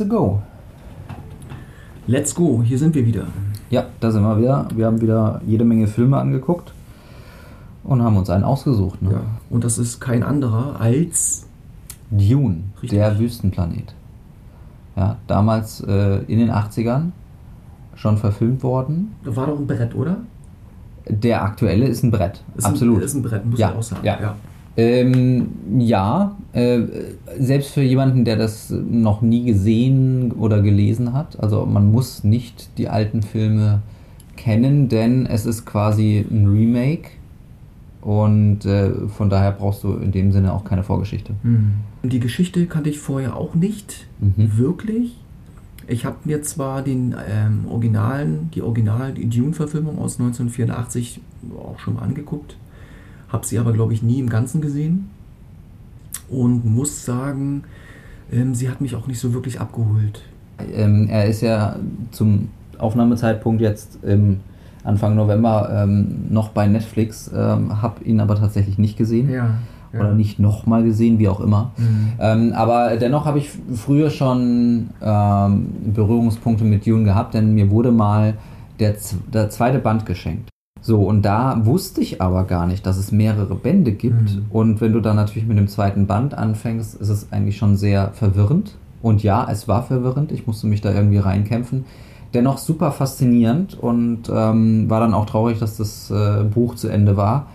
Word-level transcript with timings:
to 0.00 0.06
go. 0.06 0.42
Let's 2.06 2.34
go, 2.34 2.62
hier 2.62 2.78
sind 2.78 2.94
wir 2.94 3.06
wieder. 3.06 3.26
Ja, 3.70 3.86
da 4.00 4.10
sind 4.10 4.22
wir 4.22 4.38
wieder. 4.38 4.66
Wir 4.74 4.86
haben 4.86 5.00
wieder 5.00 5.40
jede 5.46 5.64
Menge 5.64 5.86
Filme 5.86 6.16
angeguckt 6.18 6.72
und 7.84 8.02
haben 8.02 8.16
uns 8.16 8.30
einen 8.30 8.44
ausgesucht. 8.44 9.00
Ne? 9.02 9.12
Ja. 9.12 9.20
Und 9.48 9.62
das 9.64 9.78
ist 9.78 10.00
kein 10.00 10.22
anderer 10.22 10.80
als 10.80 11.46
Dune, 12.10 12.64
Richtig. 12.82 12.98
der 12.98 13.18
Wüstenplanet. 13.18 13.94
Ja, 14.96 15.16
damals 15.28 15.80
äh, 15.82 16.18
in 16.24 16.40
den 16.40 16.50
80ern 16.50 17.10
schon 17.94 18.16
verfilmt 18.16 18.62
worden. 18.62 19.14
war 19.22 19.46
doch 19.46 19.58
ein 19.58 19.66
Brett, 19.66 19.94
oder? 19.94 20.16
Der 21.08 21.42
aktuelle 21.44 21.86
ist 21.86 22.02
ein 22.02 22.10
Brett. 22.10 22.42
Ist 22.56 22.66
Absolut. 22.66 22.98
Ein, 22.98 23.02
ist 23.04 23.14
ein 23.14 23.22
Brett, 23.22 23.46
muss 23.46 23.58
Ja, 23.58 23.70
ich 23.70 23.76
auch 23.76 23.82
sagen. 23.82 24.04
ja. 24.04 24.34
Ähm, 24.80 25.48
ja, 25.78 26.36
äh, 26.52 26.80
selbst 27.38 27.72
für 27.72 27.82
jemanden, 27.82 28.24
der 28.24 28.36
das 28.36 28.70
noch 28.70 29.20
nie 29.20 29.44
gesehen 29.44 30.32
oder 30.32 30.62
gelesen 30.62 31.12
hat, 31.12 31.38
also 31.42 31.66
man 31.66 31.90
muss 31.92 32.24
nicht 32.24 32.70
die 32.78 32.88
alten 32.88 33.22
Filme 33.22 33.82
kennen, 34.36 34.88
denn 34.88 35.26
es 35.26 35.44
ist 35.44 35.66
quasi 35.66 36.24
ein 36.30 36.46
Remake 36.46 37.10
und 38.00 38.64
äh, 38.64 38.90
von 39.08 39.28
daher 39.28 39.52
brauchst 39.52 39.84
du 39.84 39.94
in 39.94 40.12
dem 40.12 40.32
Sinne 40.32 40.52
auch 40.54 40.64
keine 40.64 40.82
Vorgeschichte. 40.82 41.34
Hm. 41.42 41.72
Die 42.02 42.20
Geschichte 42.20 42.64
kannte 42.66 42.88
ich 42.88 42.98
vorher 42.98 43.36
auch 43.36 43.54
nicht 43.54 44.06
Mhm. 44.20 44.56
wirklich. 44.56 45.16
Ich 45.88 46.04
habe 46.04 46.16
mir 46.24 46.40
zwar 46.42 46.82
den 46.82 47.14
ähm, 47.28 47.66
Originalen, 47.68 48.50
die 48.54 48.62
Original 48.62 49.12
Dune-Verfilmung 49.12 49.98
aus 49.98 50.20
1984 50.20 51.20
auch 51.58 51.78
schon 51.80 51.94
mal 51.94 52.02
angeguckt, 52.02 52.56
habe 53.32 53.46
sie 53.46 53.58
aber 53.58 53.72
glaube 53.72 53.92
ich 53.94 54.02
nie 54.02 54.18
im 54.18 54.28
Ganzen 54.28 54.60
gesehen 54.60 55.10
und 56.28 56.64
muss 56.64 57.04
sagen, 57.04 57.64
ähm, 58.32 58.54
sie 58.54 58.68
hat 58.70 58.80
mich 58.80 58.94
auch 58.94 59.06
nicht 59.06 59.18
so 59.20 59.32
wirklich 59.32 59.60
abgeholt. 59.60 60.22
Ähm, 60.74 61.08
er 61.08 61.26
ist 61.26 61.40
ja 61.40 61.76
zum 62.10 62.48
Aufnahmezeitpunkt 62.78 63.60
jetzt 63.60 63.98
im 64.04 64.40
Anfang 64.84 65.14
November 65.14 65.70
ähm, 65.84 66.26
noch 66.30 66.50
bei 66.50 66.66
Netflix, 66.66 67.30
ähm, 67.34 67.82
habe 67.82 68.02
ihn 68.04 68.20
aber 68.20 68.36
tatsächlich 68.36 68.78
nicht 68.78 68.96
gesehen 68.96 69.30
Ja. 69.30 69.58
oder 69.92 70.14
nicht 70.14 70.38
nochmal 70.38 70.82
gesehen, 70.84 71.18
wie 71.18 71.28
auch 71.28 71.40
immer. 71.40 71.72
Mhm. 71.76 72.12
Ähm, 72.18 72.52
aber 72.54 72.96
dennoch 72.96 73.26
habe 73.26 73.38
ich 73.38 73.50
früher 73.74 74.10
schon 74.10 74.90
ähm, 75.02 75.66
Berührungspunkte 75.94 76.64
mit 76.64 76.86
Dune 76.86 77.04
gehabt, 77.04 77.34
denn 77.34 77.54
mir 77.54 77.70
wurde 77.70 77.90
mal 77.92 78.34
der, 78.78 78.94
der 79.32 79.50
zweite 79.50 79.78
Band 79.78 80.06
geschenkt. 80.06 80.48
So, 80.90 81.02
und 81.02 81.22
da 81.22 81.66
wusste 81.66 82.00
ich 82.00 82.20
aber 82.20 82.42
gar 82.42 82.66
nicht, 82.66 82.84
dass 82.84 82.96
es 82.96 83.12
mehrere 83.12 83.54
Bände 83.54 83.92
gibt. 83.92 84.34
Mhm. 84.34 84.46
Und 84.50 84.80
wenn 84.80 84.92
du 84.92 84.98
dann 84.98 85.14
natürlich 85.14 85.46
mit 85.46 85.56
dem 85.56 85.68
zweiten 85.68 86.08
Band 86.08 86.34
anfängst, 86.34 86.96
ist 86.96 87.08
es 87.08 87.28
eigentlich 87.30 87.58
schon 87.58 87.76
sehr 87.76 88.10
verwirrend. 88.12 88.74
Und 89.00 89.22
ja, 89.22 89.46
es 89.48 89.68
war 89.68 89.84
verwirrend. 89.84 90.32
Ich 90.32 90.48
musste 90.48 90.66
mich 90.66 90.80
da 90.80 90.92
irgendwie 90.92 91.18
reinkämpfen. 91.18 91.84
Dennoch 92.34 92.58
super 92.58 92.90
faszinierend 92.90 93.78
und 93.78 94.22
ähm, 94.34 94.90
war 94.90 94.98
dann 94.98 95.14
auch 95.14 95.26
traurig, 95.26 95.60
dass 95.60 95.76
das 95.76 96.10
äh, 96.10 96.42
Buch 96.42 96.74
zu 96.74 96.88
Ende 96.88 97.16
war. 97.16 97.46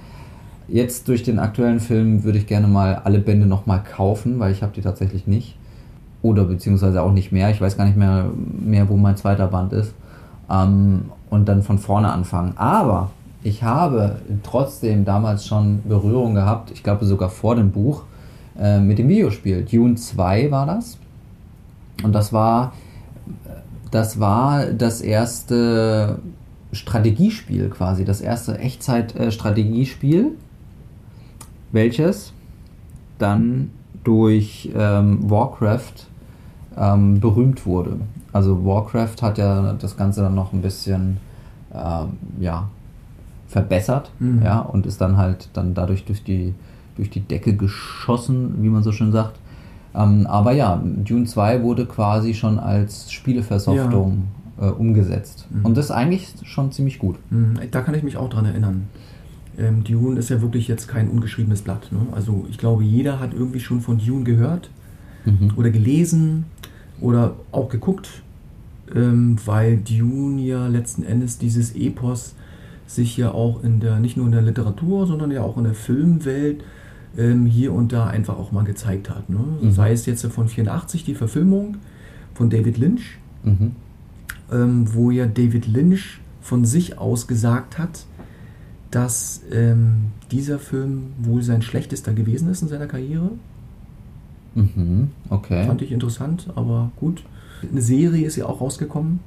Jetzt 0.69 1.09
durch 1.09 1.23
den 1.23 1.37
aktuellen 1.37 1.81
Film 1.81 2.23
würde 2.23 2.37
ich 2.37 2.47
gerne 2.47 2.67
mal 2.67 3.01
alle 3.03 3.19
Bände 3.19 3.47
nochmal 3.47 3.83
kaufen, 3.83 4.39
weil 4.39 4.53
ich 4.53 4.63
habe 4.63 4.71
die 4.73 4.81
tatsächlich 4.81 5.27
nicht. 5.27 5.57
Oder 6.21 6.45
beziehungsweise 6.45 7.03
auch 7.03 7.11
nicht 7.11 7.33
mehr. 7.33 7.49
Ich 7.49 7.59
weiß 7.59 7.75
gar 7.75 7.83
nicht 7.83 7.97
mehr, 7.97 8.29
mehr 8.33 8.87
wo 8.87 8.95
mein 8.95 9.17
zweiter 9.17 9.47
Band 9.47 9.73
ist. 9.73 9.93
Ähm, 10.49 11.11
und 11.29 11.49
dann 11.49 11.63
von 11.63 11.79
vorne 11.79 12.13
anfangen. 12.13 12.53
Aber 12.55 13.09
ich 13.45 13.61
habe 13.61 14.17
trotzdem 14.41 15.05
damals 15.05 15.45
schon 15.45 15.83
Berührung 15.87 16.33
gehabt, 16.33 16.71
ich 16.71 16.81
glaube 16.81 17.05
sogar 17.05 17.29
vor 17.29 17.55
dem 17.55 17.71
Buch, 17.71 18.03
äh, 18.57 18.79
mit 18.79 18.97
dem 18.97 19.07
Videospiel. 19.07 19.63
Dune 19.63 19.95
2 19.95 20.49
war 20.49 20.65
das. 20.65 20.97
Und 22.03 22.13
das 22.13 22.33
war 22.33 22.73
das 23.91 24.19
war 24.19 24.65
das 24.65 24.99
erste 24.99 26.19
Strategiespiel 26.71 27.69
quasi, 27.69 28.03
das 28.03 28.19
erste 28.19 28.57
Echtzeit-Strategiespiel, 28.57 30.31
welches 31.71 32.33
dann 33.19 33.69
durch 34.03 34.69
ähm, 34.75 35.29
Warcraft 35.29 36.07
ähm, 36.77 37.19
berühmt 37.19 37.65
wurde. 37.65 37.99
Also 38.33 38.65
Warcraft 38.65 39.21
hat 39.21 39.37
ja 39.37 39.73
das 39.73 39.95
Ganze 39.95 40.21
dann 40.21 40.35
noch 40.35 40.51
ein 40.51 40.61
bisschen 40.61 41.17
ähm, 41.73 42.17
ja, 42.39 42.67
verbessert 43.47 44.11
Mhm. 44.19 44.41
ja, 44.43 44.59
und 44.59 44.85
ist 44.85 45.01
dann 45.01 45.17
halt 45.17 45.49
dann 45.53 45.73
dadurch 45.73 46.05
durch 46.05 46.23
die, 46.23 46.53
durch 46.95 47.09
die 47.09 47.21
Decke 47.21 47.55
geschossen, 47.55 48.55
wie 48.61 48.69
man 48.69 48.83
so 48.83 48.91
schön 48.91 49.11
sagt. 49.11 49.37
Ähm, 49.93 50.27
aber 50.27 50.51
ja, 50.51 50.81
Dune 50.83 51.25
2 51.25 51.61
wurde 51.63 51.85
quasi 51.85 52.33
schon 52.33 52.59
als 52.59 53.11
Spieleversoftung 53.11 54.23
äh, 54.59 54.65
umgesetzt. 54.67 55.47
Mhm. 55.51 55.65
Und 55.65 55.77
das 55.77 55.85
ist 55.85 55.91
eigentlich 55.91 56.33
schon 56.43 56.71
ziemlich 56.71 56.99
gut. 56.99 57.15
Mhm, 57.29 57.59
Da 57.71 57.81
kann 57.81 57.95
ich 57.95 58.03
mich 58.03 58.17
auch 58.17 58.29
dran 58.29 58.45
erinnern. 58.45 58.87
Ähm, 59.57 59.83
Dune 59.85 60.19
ist 60.19 60.29
ja 60.29 60.41
wirklich 60.41 60.67
jetzt 60.67 60.87
kein 60.89 61.09
ungeschriebenes 61.09 61.61
Blatt. 61.61 61.89
Ne? 61.91 61.99
Also 62.11 62.45
ich 62.49 62.57
glaube, 62.57 62.83
jeder 62.83 63.19
hat 63.21 63.33
irgendwie 63.33 63.61
schon 63.61 63.79
von 63.81 63.97
Dune 63.99 64.23
gehört 64.23 64.69
Mhm. 65.25 65.51
oder 65.55 65.69
gelesen 65.71 66.45
oder 67.01 67.33
auch 67.51 67.69
geguckt, 67.69 68.21
ähm, 68.93 69.37
weil 69.45 69.77
Dune 69.77 70.41
ja 70.41 70.67
letzten 70.67 71.03
Endes 71.03 71.37
dieses 71.37 71.73
Epos 71.75 72.35
sich 72.87 73.17
ja 73.17 73.31
auch 73.31 73.63
in 73.63 73.79
der, 73.79 73.99
nicht 73.99 74.17
nur 74.17 74.25
in 74.27 74.31
der 74.31 74.41
Literatur, 74.41 75.07
sondern 75.07 75.31
ja 75.31 75.41
auch 75.41 75.57
in 75.57 75.63
der 75.63 75.73
Filmwelt 75.73 76.63
ähm, 77.17 77.45
hier 77.45 77.73
und 77.73 77.91
da 77.93 78.07
einfach 78.07 78.37
auch 78.37 78.51
mal 78.51 78.63
gezeigt 78.63 79.09
hat. 79.09 79.29
Ne? 79.29 79.39
Mhm. 79.61 79.71
Sei 79.71 79.91
es 79.91 80.05
jetzt 80.05 80.25
von 80.27 80.47
84 80.47 81.03
die 81.03 81.15
Verfilmung 81.15 81.77
von 82.33 82.49
David 82.49 82.77
Lynch, 82.77 83.17
Mhm. 83.43 83.71
ähm, 84.51 84.93
wo 84.93 85.11
ja 85.11 85.25
David 85.25 85.67
Lynch 85.67 86.19
von 86.41 86.65
sich 86.65 86.97
aus 86.97 87.27
gesagt 87.27 87.77
hat, 87.77 88.05
dass 88.91 89.41
ähm, 89.51 90.11
dieser 90.31 90.59
Film 90.59 91.07
wohl 91.19 91.41
sein 91.43 91.61
schlechtester 91.61 92.13
gewesen 92.13 92.49
ist 92.49 92.61
in 92.61 92.67
seiner 92.67 92.87
Karriere. 92.87 93.31
Mhm. 94.53 95.09
Okay. 95.29 95.65
Fand 95.65 95.81
ich 95.81 95.91
interessant, 95.91 96.47
aber 96.55 96.91
gut. 96.95 97.23
Eine 97.69 97.81
Serie 97.81 98.25
ist 98.25 98.35
ja 98.35 98.45
auch 98.45 98.61
rausgekommen. 98.61 99.19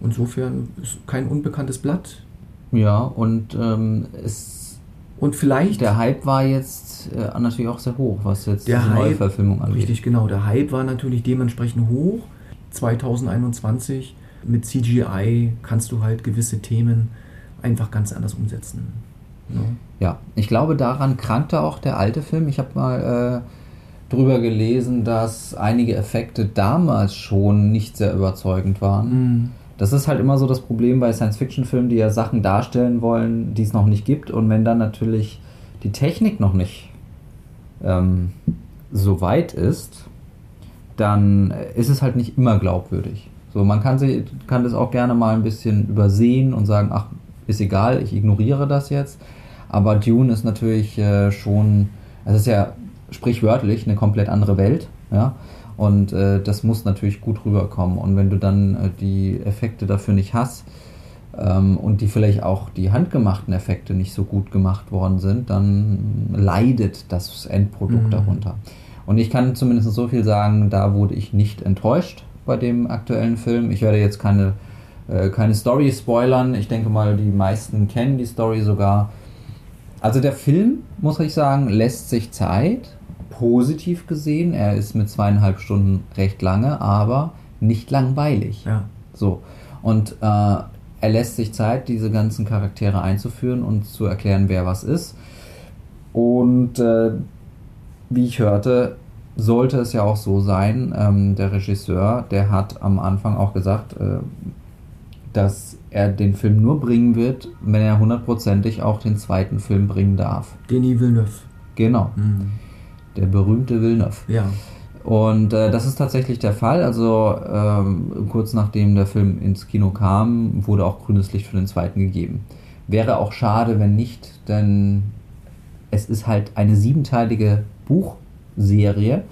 Insofern 0.00 0.68
ist 0.82 0.98
kein 1.06 1.28
unbekanntes 1.28 1.78
Blatt. 1.78 2.22
Ja, 2.72 3.00
und 3.00 3.54
ähm, 3.54 4.06
es, 4.24 4.78
Und 5.20 5.36
vielleicht 5.36 5.80
der 5.82 5.96
Hype 5.98 6.24
war 6.26 6.42
jetzt 6.44 7.10
äh, 7.12 7.38
natürlich 7.38 7.68
auch 7.68 7.78
sehr 7.78 7.96
hoch, 7.98 8.18
was 8.22 8.46
jetzt 8.46 8.66
Hype- 8.68 8.94
Neuverfilmung 8.94 9.60
angeht. 9.62 9.82
Richtig, 9.82 10.02
genau. 10.02 10.26
Der 10.26 10.46
Hype 10.46 10.72
war 10.72 10.82
natürlich 10.84 11.22
dementsprechend 11.22 11.88
hoch. 11.88 12.20
2021 12.70 14.14
mit 14.44 14.64
CGI 14.64 15.52
kannst 15.62 15.92
du 15.92 16.02
halt 16.02 16.24
gewisse 16.24 16.60
Themen 16.60 17.10
einfach 17.62 17.90
ganz 17.90 18.12
anders 18.12 18.34
umsetzen. 18.34 18.92
Ne? 19.48 19.60
Ja, 20.00 20.18
ich 20.34 20.48
glaube, 20.48 20.74
daran 20.74 21.16
krankte 21.16 21.60
auch 21.60 21.78
der 21.78 21.98
alte 21.98 22.22
Film. 22.22 22.48
Ich 22.48 22.58
habe 22.58 22.70
mal 22.74 23.42
äh, 24.10 24.14
drüber 24.14 24.40
gelesen, 24.40 25.04
dass 25.04 25.54
einige 25.54 25.94
Effekte 25.94 26.46
damals 26.46 27.14
schon 27.14 27.70
nicht 27.70 27.96
sehr 27.96 28.14
überzeugend 28.14 28.80
waren. 28.80 29.08
Mhm. 29.10 29.50
Das 29.82 29.92
ist 29.92 30.06
halt 30.06 30.20
immer 30.20 30.38
so 30.38 30.46
das 30.46 30.60
Problem 30.60 31.00
bei 31.00 31.12
Science-Fiction-Filmen, 31.12 31.88
die 31.88 31.96
ja 31.96 32.08
Sachen 32.08 32.40
darstellen 32.40 33.02
wollen, 33.02 33.52
die 33.54 33.64
es 33.64 33.72
noch 33.72 33.84
nicht 33.84 34.04
gibt. 34.04 34.30
Und 34.30 34.48
wenn 34.48 34.64
dann 34.64 34.78
natürlich 34.78 35.40
die 35.82 35.90
Technik 35.90 36.38
noch 36.38 36.52
nicht 36.52 36.88
ähm, 37.82 38.30
so 38.92 39.20
weit 39.20 39.54
ist, 39.54 40.04
dann 40.96 41.52
ist 41.74 41.88
es 41.88 42.00
halt 42.00 42.14
nicht 42.14 42.38
immer 42.38 42.60
glaubwürdig. 42.60 43.28
So, 43.52 43.64
man 43.64 43.82
kann, 43.82 43.98
sie, 43.98 44.24
kann 44.46 44.62
das 44.62 44.72
auch 44.72 44.92
gerne 44.92 45.14
mal 45.14 45.34
ein 45.34 45.42
bisschen 45.42 45.88
übersehen 45.88 46.54
und 46.54 46.66
sagen, 46.66 46.90
ach, 46.92 47.06
ist 47.48 47.60
egal, 47.60 48.00
ich 48.04 48.14
ignoriere 48.14 48.68
das 48.68 48.88
jetzt. 48.88 49.18
Aber 49.68 49.96
Dune 49.96 50.32
ist 50.32 50.44
natürlich 50.44 50.96
äh, 50.96 51.32
schon, 51.32 51.88
es 52.24 52.36
ist 52.36 52.46
ja 52.46 52.74
sprichwörtlich 53.10 53.88
eine 53.88 53.96
komplett 53.96 54.28
andere 54.28 54.56
Welt, 54.56 54.86
ja. 55.10 55.34
Und 55.76 56.12
äh, 56.12 56.40
das 56.42 56.62
muss 56.62 56.84
natürlich 56.84 57.20
gut 57.20 57.44
rüberkommen. 57.44 57.98
Und 57.98 58.16
wenn 58.16 58.30
du 58.30 58.36
dann 58.36 58.74
äh, 58.74 58.88
die 59.00 59.40
Effekte 59.44 59.86
dafür 59.86 60.14
nicht 60.14 60.34
hast 60.34 60.64
ähm, 61.36 61.76
und 61.76 62.00
die 62.00 62.08
vielleicht 62.08 62.42
auch 62.42 62.68
die 62.70 62.92
handgemachten 62.92 63.52
Effekte 63.54 63.94
nicht 63.94 64.12
so 64.12 64.24
gut 64.24 64.50
gemacht 64.52 64.92
worden 64.92 65.18
sind, 65.18 65.50
dann 65.50 66.28
leidet 66.34 67.06
das 67.10 67.46
Endprodukt 67.46 68.04
Mhm. 68.06 68.10
darunter. 68.10 68.54
Und 69.06 69.18
ich 69.18 69.30
kann 69.30 69.54
zumindest 69.54 69.90
so 69.92 70.08
viel 70.08 70.24
sagen, 70.24 70.70
da 70.70 70.94
wurde 70.94 71.14
ich 71.14 71.32
nicht 71.32 71.62
enttäuscht 71.62 72.24
bei 72.46 72.56
dem 72.56 72.88
aktuellen 72.90 73.36
Film. 73.36 73.70
Ich 73.70 73.82
werde 73.82 73.98
jetzt 73.98 74.18
keine, 74.18 74.52
äh, 75.08 75.28
keine 75.30 75.54
Story 75.54 75.90
spoilern. 75.90 76.54
Ich 76.54 76.68
denke 76.68 76.88
mal, 76.88 77.16
die 77.16 77.30
meisten 77.30 77.88
kennen 77.88 78.18
die 78.18 78.26
Story 78.26 78.60
sogar. 78.60 79.10
Also 80.00 80.20
der 80.20 80.32
Film, 80.32 80.80
muss 80.98 81.18
ich 81.20 81.32
sagen, 81.32 81.68
lässt 81.68 82.10
sich 82.10 82.30
Zeit, 82.32 82.96
positiv 83.42 84.06
gesehen. 84.06 84.54
Er 84.54 84.76
ist 84.76 84.94
mit 84.94 85.10
zweieinhalb 85.10 85.58
Stunden 85.58 86.04
recht 86.16 86.40
lange, 86.42 86.80
aber 86.80 87.32
nicht 87.58 87.90
langweilig. 87.90 88.64
Ja. 88.64 88.84
So. 89.14 89.42
Und 89.82 90.12
äh, 90.20 90.24
er 90.24 91.08
lässt 91.10 91.34
sich 91.34 91.52
Zeit, 91.52 91.88
diese 91.88 92.12
ganzen 92.12 92.44
Charaktere 92.44 93.02
einzuführen 93.02 93.64
und 93.64 93.84
zu 93.84 94.04
erklären, 94.04 94.48
wer 94.48 94.64
was 94.64 94.84
ist. 94.84 95.16
Und 96.12 96.78
äh, 96.78 97.10
wie 98.10 98.26
ich 98.26 98.38
hörte, 98.38 98.94
sollte 99.34 99.78
es 99.78 99.92
ja 99.92 100.02
auch 100.04 100.16
so 100.16 100.38
sein, 100.38 100.94
ähm, 100.96 101.34
der 101.34 101.50
Regisseur, 101.50 102.24
der 102.30 102.48
hat 102.48 102.80
am 102.80 103.00
Anfang 103.00 103.36
auch 103.36 103.54
gesagt, 103.54 103.96
äh, 103.98 104.18
dass 105.32 105.78
er 105.90 106.10
den 106.10 106.34
Film 106.34 106.62
nur 106.62 106.78
bringen 106.78 107.16
wird, 107.16 107.48
wenn 107.60 107.82
er 107.82 107.98
hundertprozentig 107.98 108.82
auch 108.82 109.00
den 109.00 109.16
zweiten 109.16 109.58
Film 109.58 109.88
bringen 109.88 110.16
darf. 110.16 110.54
Denis 110.70 111.00
Villeneuve. 111.00 111.40
Genau. 111.74 112.12
Mhm. 112.14 112.52
Der 113.16 113.26
berühmte 113.26 113.80
Villeneuve. 113.80 114.16
Ja. 114.28 114.44
Und 115.04 115.52
äh, 115.52 115.70
das 115.70 115.86
ist 115.86 115.96
tatsächlich 115.96 116.38
der 116.38 116.52
Fall. 116.52 116.82
Also 116.82 117.36
ähm, 117.52 118.28
kurz 118.30 118.52
nachdem 118.52 118.94
der 118.94 119.06
Film 119.06 119.40
ins 119.42 119.66
Kino 119.66 119.90
kam, 119.90 120.66
wurde 120.66 120.84
auch 120.84 121.04
grünes 121.04 121.32
Licht 121.32 121.46
für 121.46 121.56
den 121.56 121.66
zweiten 121.66 122.00
gegeben. 122.00 122.44
Wäre 122.86 123.18
auch 123.18 123.32
schade, 123.32 123.78
wenn 123.80 123.96
nicht, 123.96 124.30
denn 124.48 125.02
es 125.90 126.08
ist 126.08 126.26
halt 126.26 126.52
eine 126.54 126.76
siebenteilige 126.76 127.64
Buchserie. 127.86 129.22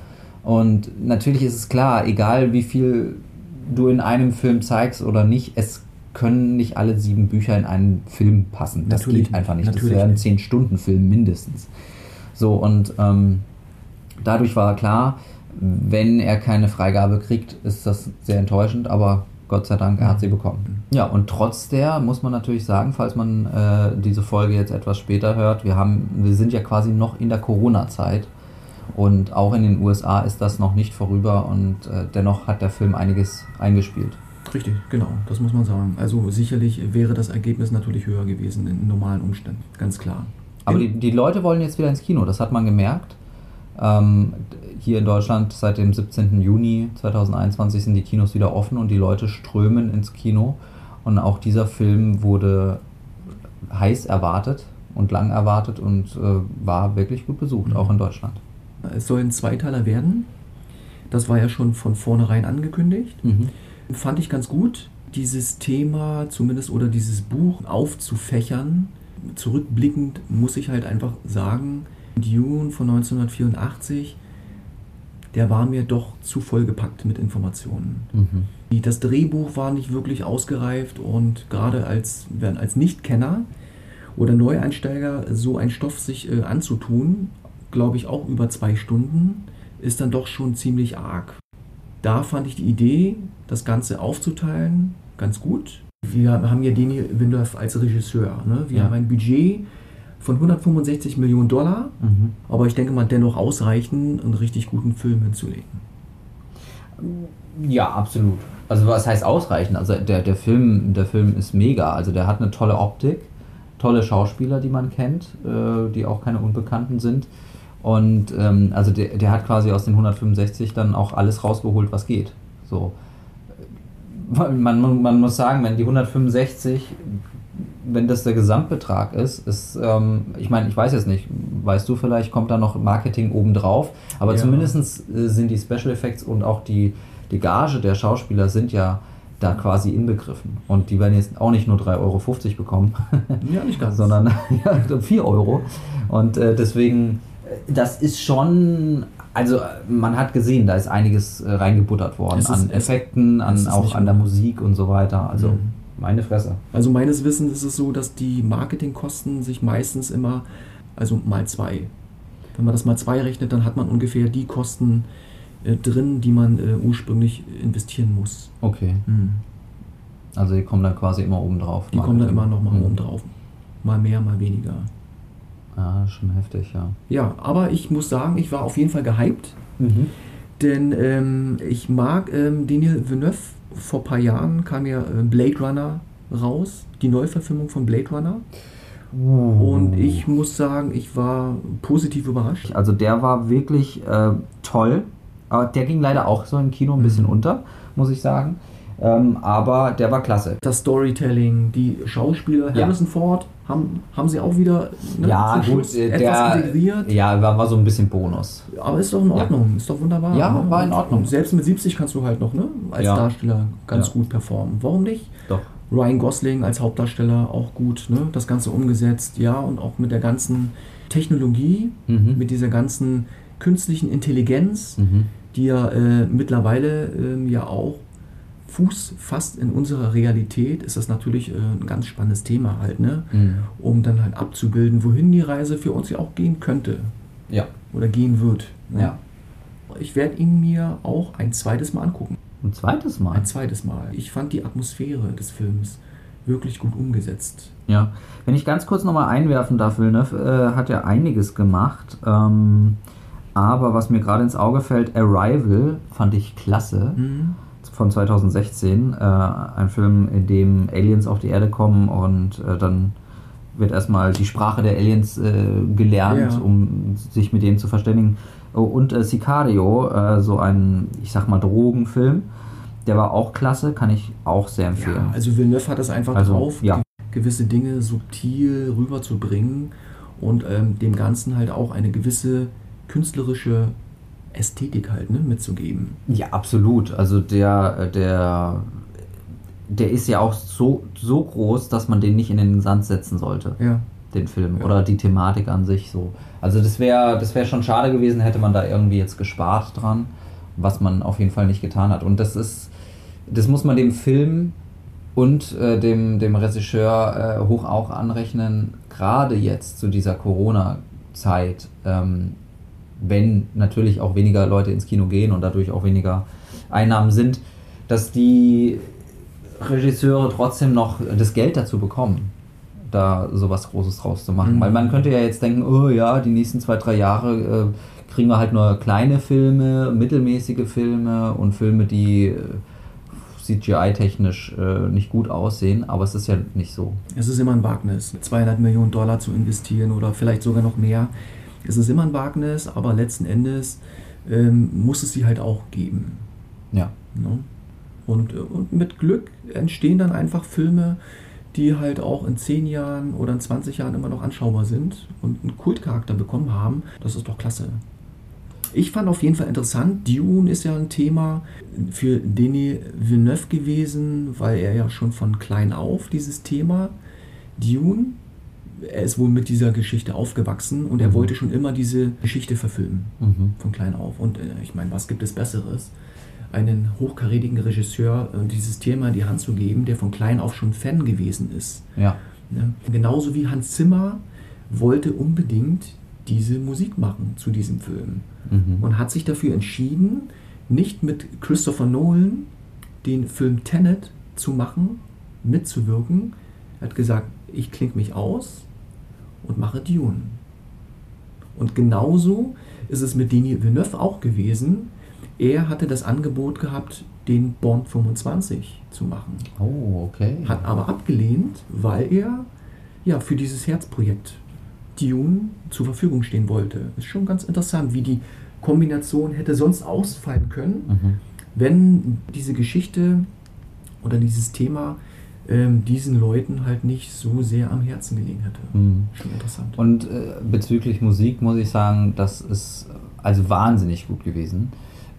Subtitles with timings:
[0.43, 3.17] Und natürlich ist es klar, egal wie viel
[3.75, 5.83] du in einem Film zeigst oder nicht, es
[6.13, 8.89] können nicht alle sieben Bücher in einen Film passen.
[8.89, 9.69] Das Natürlich geht einfach nicht.
[9.69, 10.23] Das wäre ein nicht.
[10.23, 11.69] zehn Stunden Film mindestens.
[12.35, 13.41] So und ähm,
[14.25, 15.19] dadurch war klar,
[15.59, 20.21] wenn er keine Freigabe kriegt, ist das sehr enttäuschend, aber Gott sei Dank, er hat
[20.21, 20.85] sie bekommen.
[20.93, 24.97] Ja, und trotz der muss man natürlich sagen, falls man äh, diese Folge jetzt etwas
[24.99, 28.29] später hört, wir haben, wir sind ja quasi noch in der Corona-Zeit
[28.97, 32.71] und auch in den USA ist das noch nicht vorüber und äh, dennoch hat der
[32.71, 34.13] Film einiges eingespielt.
[34.55, 35.97] Richtig, genau, das muss man sagen.
[35.99, 40.27] Also sicherlich wäre das Ergebnis natürlich höher gewesen in normalen Umständen, ganz klar.
[40.65, 43.17] Aber die, die Leute wollen jetzt wieder ins Kino, das hat man gemerkt.
[43.81, 44.35] Ähm,
[44.79, 46.41] hier in Deutschland seit dem 17.
[46.43, 50.57] Juni 2021 sind die Kinos wieder offen und die Leute strömen ins Kino.
[51.05, 52.81] Und auch dieser Film wurde
[53.73, 57.77] heiß erwartet und lang erwartet und äh, war wirklich gut besucht, Mhm.
[57.77, 58.35] auch in Deutschland.
[58.97, 60.25] Es soll ein Zweiteiler werden.
[61.11, 63.17] Das war ja schon von vornherein angekündigt.
[63.93, 68.89] Fand ich ganz gut, dieses Thema zumindest oder dieses Buch aufzufächern.
[69.35, 71.85] Zurückblickend muss ich halt einfach sagen,
[72.21, 74.17] Dune von 1984,
[75.35, 78.01] der war mir doch zu vollgepackt mit Informationen.
[78.13, 78.81] Mhm.
[78.83, 82.27] Das Drehbuch war nicht wirklich ausgereift und gerade als,
[82.57, 83.43] als Nichtkenner
[84.17, 87.31] oder Neueinsteiger so einen Stoff sich äh, anzutun,
[87.71, 89.45] glaube ich auch über zwei Stunden,
[89.81, 91.35] ist dann doch schon ziemlich arg.
[92.03, 93.17] Da fand ich die Idee,
[93.47, 95.83] das Ganze aufzuteilen, ganz gut.
[96.07, 98.43] Wir haben ja Denis Villeneuve als Regisseur.
[98.47, 98.65] Ne?
[98.69, 98.85] Wir Ja.
[98.85, 99.61] haben ein Budget
[100.21, 102.33] von 165 Millionen Dollar, Mhm.
[102.49, 105.65] aber ich denke mal dennoch ausreichen, einen richtig guten Film hinzulegen.
[107.69, 108.39] Ja, absolut.
[108.69, 109.77] Also was heißt ausreichend?
[109.77, 111.93] Also der, der, Film, der Film ist mega.
[111.93, 113.21] Also der hat eine tolle Optik,
[113.79, 117.27] tolle Schauspieler, die man kennt, äh, die auch keine Unbekannten sind.
[117.83, 122.07] Und ähm, also der, der hat quasi aus den 165 dann auch alles rausgeholt, was
[122.07, 122.33] geht.
[122.69, 122.93] So.
[124.33, 126.87] Man, man, man muss sagen, wenn die 165,
[127.85, 131.27] wenn das der Gesamtbetrag ist, ist, ähm, ich meine, ich weiß jetzt nicht,
[131.65, 134.39] weißt du vielleicht, kommt da noch Marketing obendrauf, aber Ja.
[134.39, 136.93] zumindest äh, sind die Special Effects und auch die,
[137.31, 139.01] die Gage der Schauspieler sind ja
[139.39, 140.59] da quasi inbegriffen.
[140.69, 142.21] Und die werden jetzt auch nicht nur 3,50 Euro
[142.59, 142.95] bekommen,
[143.51, 143.97] Ja, nicht ganz.
[143.97, 144.31] sondern
[144.65, 145.63] ja, 4 Euro.
[146.09, 151.51] Und äh, deswegen, äh, das ist schon, also man hat gesehen, da ist einiges äh,
[151.53, 154.13] reingebuttert worden ist- an Effekten, an auch an der.
[154.15, 155.31] Musik und so weiter.
[155.31, 155.59] Also Mhm.
[156.01, 156.57] Meine Fresse.
[156.73, 160.45] Also meines Wissens ist es so, dass die Marketingkosten sich meistens immer,
[160.97, 161.87] also mal zwei.
[162.57, 165.05] Wenn man das mal zwei rechnet, dann hat man ungefähr die Kosten
[165.65, 168.51] äh, drin, die man äh, ursprünglich investieren muss.
[168.61, 168.95] Okay.
[170.37, 171.89] Also die kommen dann quasi immer oben drauf.
[171.93, 172.83] Die kommen dann immer noch mal Mhm.
[172.83, 173.23] oben drauf.
[173.85, 174.75] Mal mehr, mal weniger.
[175.77, 176.91] Ja, schon heftig, ja.
[177.09, 180.07] Ja, aber ich muss sagen, ich war auf jeden Fall gehypt, Mhm.
[180.61, 183.37] denn ähm, ich mag ähm, Daniel Villeneuve.
[183.75, 186.01] Vor ein paar Jahren kam ja äh, Blade Runner
[186.33, 188.37] raus, die Neuverfilmung von Blade Runner.
[189.13, 192.73] Und ich muss sagen, ich war positiv überrascht.
[192.75, 194.31] Also der war wirklich äh,
[194.63, 195.03] toll.
[195.49, 197.31] Aber der ging leider auch so im Kino ein bisschen Mhm.
[197.31, 197.63] unter,
[197.97, 198.57] muss ich sagen.
[199.01, 200.59] Ähm, aber der war klasse.
[200.61, 202.85] Das Storytelling, die Schauspieler, Ja.
[202.85, 207.11] Harrison Ford, haben, haben sie auch wieder ne, ja, gut, äh, etwas der, integriert.
[207.13, 208.63] ja, war, war so ein bisschen Bonus.
[208.79, 210.37] Aber ist doch in Ordnung, ist doch wunderbar.
[210.37, 210.69] Ja, ne?
[210.69, 211.25] war in Und Ordnung.
[211.25, 213.17] Selbst mit 70 kannst du halt noch ne, als Ja.
[213.17, 214.13] Darsteller ganz Ja.
[214.13, 214.77] gut performen.
[214.83, 215.27] Warum nicht?
[215.49, 215.61] Doch.
[215.93, 218.19] Ryan Gosling als Hauptdarsteller auch gut, ne?
[218.33, 220.71] das Ganze umgesetzt, ja, und auch mit der ganzen
[221.09, 222.37] Technologie, Mhm.
[222.39, 223.27] mit dieser ganzen
[223.59, 225.25] künstlichen Intelligenz, Mhm.
[225.57, 227.97] die ja äh, mittlerweile ähm, ja auch
[228.71, 233.25] Fuß fasst in unserer Realität, ist das natürlich äh, ein ganz spannendes Thema halt, ne?
[233.33, 233.55] Mhm.
[233.79, 237.01] um dann halt abzubilden, wohin die Reise für uns ja auch gehen könnte
[237.49, 237.67] Ja.
[237.93, 238.67] oder gehen wird.
[238.89, 239.01] ne?
[239.03, 239.19] Ja.
[239.99, 242.39] Ich werde ihn mir auch ein zweites Mal angucken.
[242.63, 243.33] Ein zweites Mal.
[243.33, 244.09] Ein zweites Mal.
[244.13, 245.99] Ich fand die Atmosphäre des Films
[246.47, 247.71] wirklich gut umgesetzt.
[247.89, 248.13] Ja,
[248.47, 252.19] wenn ich ganz kurz nochmal einwerfen darf, Villeneuve äh, hat ja einiges gemacht.
[252.25, 252.99] Ähm,
[253.53, 257.15] aber was mir gerade ins Auge fällt, Arrival fand ich klasse.
[257.17, 257.57] Mhm.
[258.01, 259.13] Von 2016.
[259.13, 263.13] Äh, ein Film, in dem Aliens auf die Erde kommen und äh, dann
[263.77, 265.53] wird erstmal die Sprache der Aliens äh,
[265.95, 266.59] gelernt, Ja.
[266.61, 268.39] um sich mit denen zu verständigen.
[268.73, 272.45] Oh, und äh, Sicario, äh, so ein, ich sag mal, Drogenfilm.
[273.07, 275.27] Der war auch klasse, kann ich auch sehr empfehlen.
[275.29, 276.95] Ja, also Villeneuve hat es einfach Also, drauf, ja.
[276.95, 277.03] ge-
[277.33, 279.91] gewisse Dinge subtil rüberzubringen
[280.41, 282.69] und ähm, dem Ganzen halt auch eine gewisse
[283.09, 283.89] künstlerische
[284.53, 286.17] Ästhetik halt ne, mitzugeben.
[286.29, 287.13] Ja, absolut.
[287.15, 288.83] Also der, äh, der,
[289.89, 293.39] der ist ja auch so, so groß, dass man den nicht in den Sand setzen
[293.39, 294.01] sollte, Ja.
[294.35, 294.79] den Film.
[294.79, 294.85] Ja.
[294.85, 296.33] Oder die Thematik an sich so.
[296.61, 300.27] Also das wäre das wär schon schade gewesen, hätte man da irgendwie jetzt gespart dran,
[300.77, 302.23] was man auf jeden Fall nicht getan hat.
[302.23, 302.91] Und das ist,
[303.47, 304.73] das muss man dem Film
[305.35, 312.55] und äh, dem, dem Regisseur äh, hoch auch anrechnen, gerade jetzt zu dieser Corona-Zeit, ähm,
[313.21, 316.47] wenn natürlich auch weniger Leute ins Kino gehen und dadurch auch weniger
[316.91, 317.61] Einnahmen sind,
[318.09, 318.99] dass die
[319.81, 322.51] Regisseure trotzdem noch das Geld dazu bekommen,
[323.11, 324.77] da sowas Großes draus zu machen.
[324.77, 324.81] Mhm.
[324.81, 328.49] Weil man könnte ja jetzt denken, oh ja, die nächsten zwei, drei Jahre äh, kriegen
[328.49, 332.57] wir halt nur kleine Filme, mittelmäßige Filme und Filme, die äh,
[333.63, 337.15] CGI-technisch äh, nicht gut aussehen, aber es ist ja nicht so.
[337.37, 341.29] Es ist immer ein Wagnis, 200 Millionen Dollar zu investieren oder vielleicht sogar noch mehr.
[341.87, 343.99] Es ist immer ein Wagnis, aber letzten Endes
[344.49, 346.39] ähm, muss es sie halt auch geben.
[346.93, 347.11] Ja.
[347.35, 347.59] Ne?
[348.27, 351.17] Und, äh, und mit Glück entstehen dann einfach Filme,
[351.77, 355.63] die halt auch in 10 Jahren oder in 20 Jahren immer noch anschaubar sind und
[355.63, 357.03] einen Kultcharakter bekommen haben.
[357.21, 357.89] Das ist doch klasse.
[358.93, 361.63] Ich fand auf jeden Fall interessant, Dune ist ja ein Thema
[362.11, 367.11] für Denis Villeneuve gewesen, weil er ja schon von klein auf dieses Thema
[367.79, 368.27] Dune,
[369.03, 371.35] er ist wohl mit dieser Geschichte aufgewachsen und er Mhm.
[371.35, 373.75] wollte schon immer diese Geschichte verfilmen Mhm.
[373.79, 374.39] von klein auf.
[374.39, 376.11] Und äh, ich meine, was gibt es Besseres,
[376.73, 380.75] einen hochkarätigen Regisseur äh, dieses Thema in die Hand zu geben, der von klein auf
[380.75, 382.03] schon Fan gewesen ist.
[382.17, 382.37] Ja.
[382.71, 382.95] Ne?
[383.11, 384.39] Genauso wie Hans Zimmer
[384.91, 386.15] wollte unbedingt
[386.49, 388.41] diese Musik machen zu diesem Film
[388.71, 388.99] Mhm.
[389.03, 390.43] und hat sich dafür entschieden,
[390.89, 392.67] nicht mit Christopher Nolan
[393.27, 395.21] den Film Tenet zu machen,
[395.65, 396.53] mitzuwirken.
[397.01, 398.83] Er hat gesagt, ich klinge mich aus
[399.65, 400.43] und mache Dune.
[401.77, 402.75] Und genauso
[403.09, 405.09] ist es mit Denis Villeneuve auch gewesen.
[405.59, 409.57] Er hatte das Angebot gehabt, den Bond 25 zu machen.
[409.79, 410.59] Oh, okay.
[410.67, 412.65] Hat aber abgelehnt, weil er
[413.25, 414.55] ja für dieses Herzprojekt
[415.21, 417.11] Dune zur Verfügung stehen wollte.
[417.17, 418.41] Ist schon ganz interessant, wie die
[418.81, 421.35] Kombination hätte sonst ausfallen können, Mhm.
[421.75, 423.45] wenn diese Geschichte
[424.23, 425.17] oder dieses Thema
[425.69, 428.81] ähm, diesen Leuten halt nicht so sehr am Herzen gelegen hätte.
[428.93, 429.29] Mhm.
[429.35, 429.99] Schon interessant.
[429.99, 433.07] Und äh, bezüglich Musik muss ich sagen, das ist
[433.43, 434.93] also wahnsinnig gut gewesen.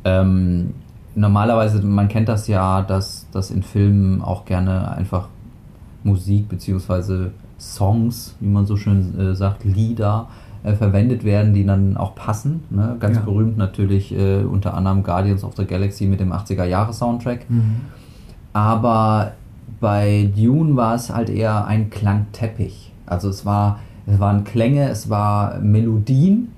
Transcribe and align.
Ähm, 0.03 0.73
normalerweise, 1.15 1.81
man 1.81 2.07
kennt 2.07 2.29
das 2.29 2.47
ja, 2.47 2.81
dass, 2.81 3.27
dass 3.31 3.51
in 3.51 3.63
Filmen 3.63 4.21
auch 4.21 4.45
gerne 4.45 4.91
einfach 4.91 5.27
Musik 6.03 6.49
beziehungsweise 6.49 7.31
Songs, 7.59 8.35
wie 8.39 8.47
man 8.47 8.65
so 8.65 8.75
schön 8.77 9.19
äh, 9.19 9.35
sagt, 9.35 9.63
Lieder 9.65 10.29
äh, 10.63 10.73
verwendet 10.73 11.23
werden, 11.23 11.53
die 11.53 11.65
dann 11.65 11.97
auch 11.97 12.15
passen. 12.15 12.63
Ne? 12.69 12.95
Ganz 12.99 13.17
Ja. 13.17 13.23
berühmt 13.23 13.57
natürlich 13.57 14.11
äh, 14.17 14.43
unter 14.43 14.73
anderem 14.73 15.03
Guardians 15.03 15.43
of 15.43 15.55
the 15.57 15.65
Galaxy 15.65 16.05
mit 16.05 16.19
dem 16.19 16.31
80er-Jahre-Soundtrack. 16.31 17.49
Mhm. 17.49 17.81
Aber 18.53 19.33
bei 19.81 20.29
Dune 20.37 20.77
war 20.77 20.95
es 20.95 21.13
halt 21.13 21.29
eher 21.29 21.65
ein 21.65 21.89
Klangteppich. 21.89 22.93
Also 23.05 23.27
es 23.27 23.45
war, 23.45 23.79
es 24.07 24.19
waren 24.19 24.45
Klänge, 24.45 24.87
es 24.87 25.09
war 25.09 25.59
Melodien, 25.59 26.49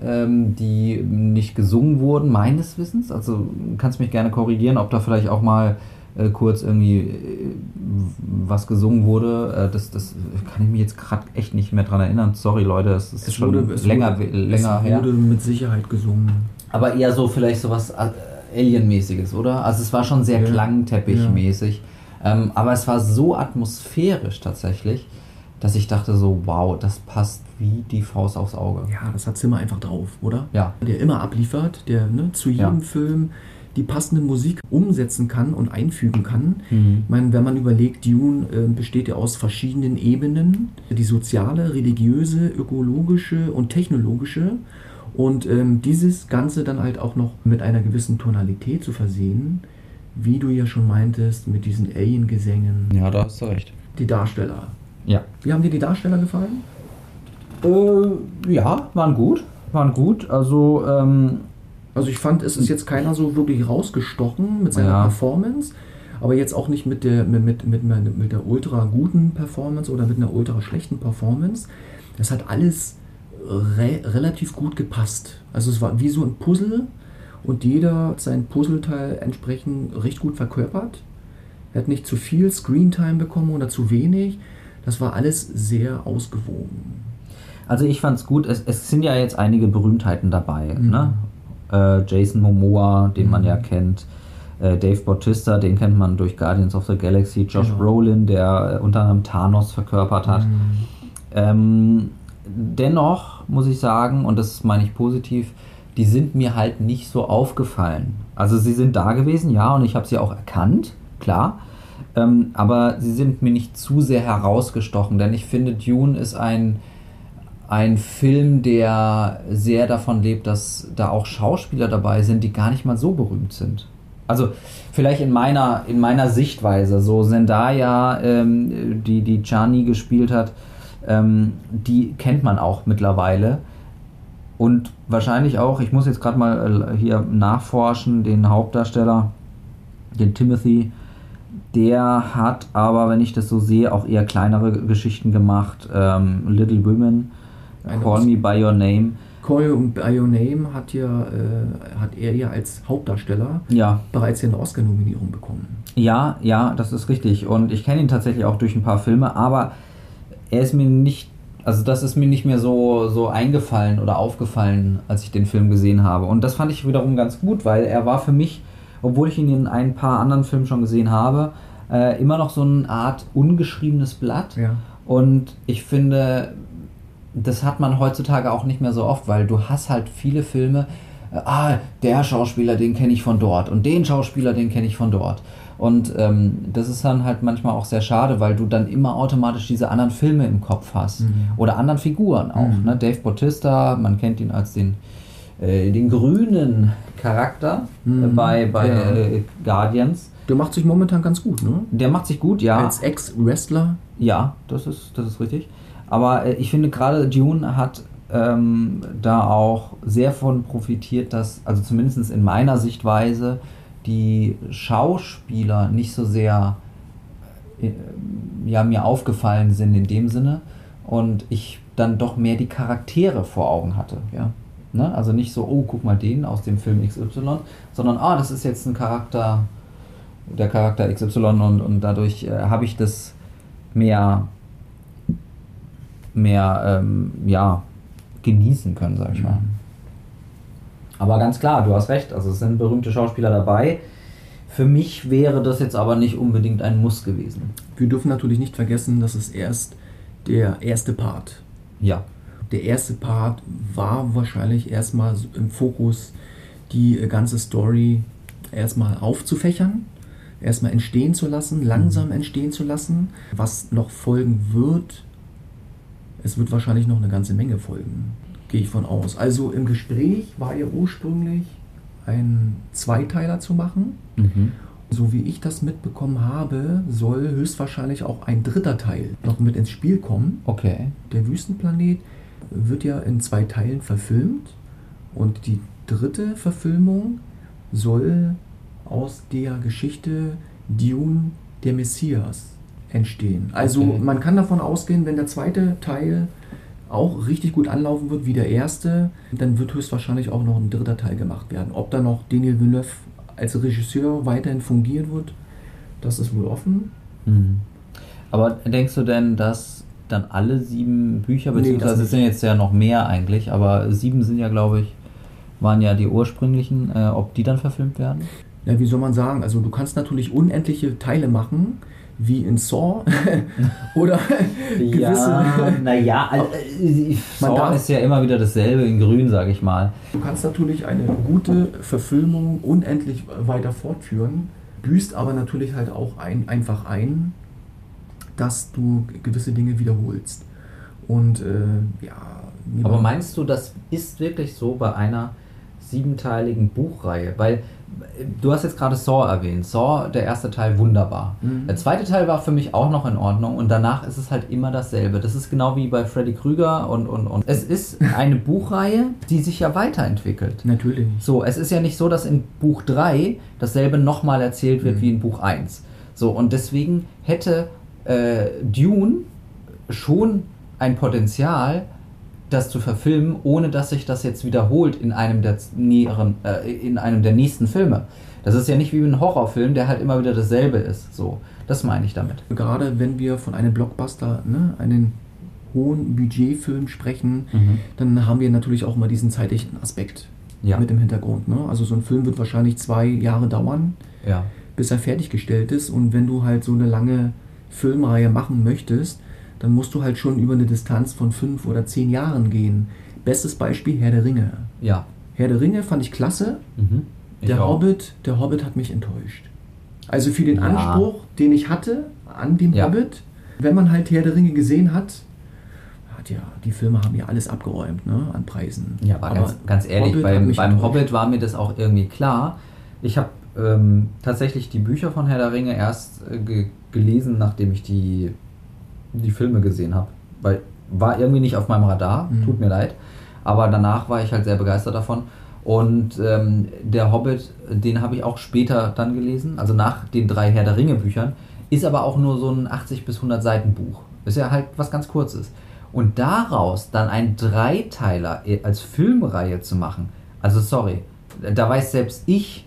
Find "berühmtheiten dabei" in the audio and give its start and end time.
89.68-90.74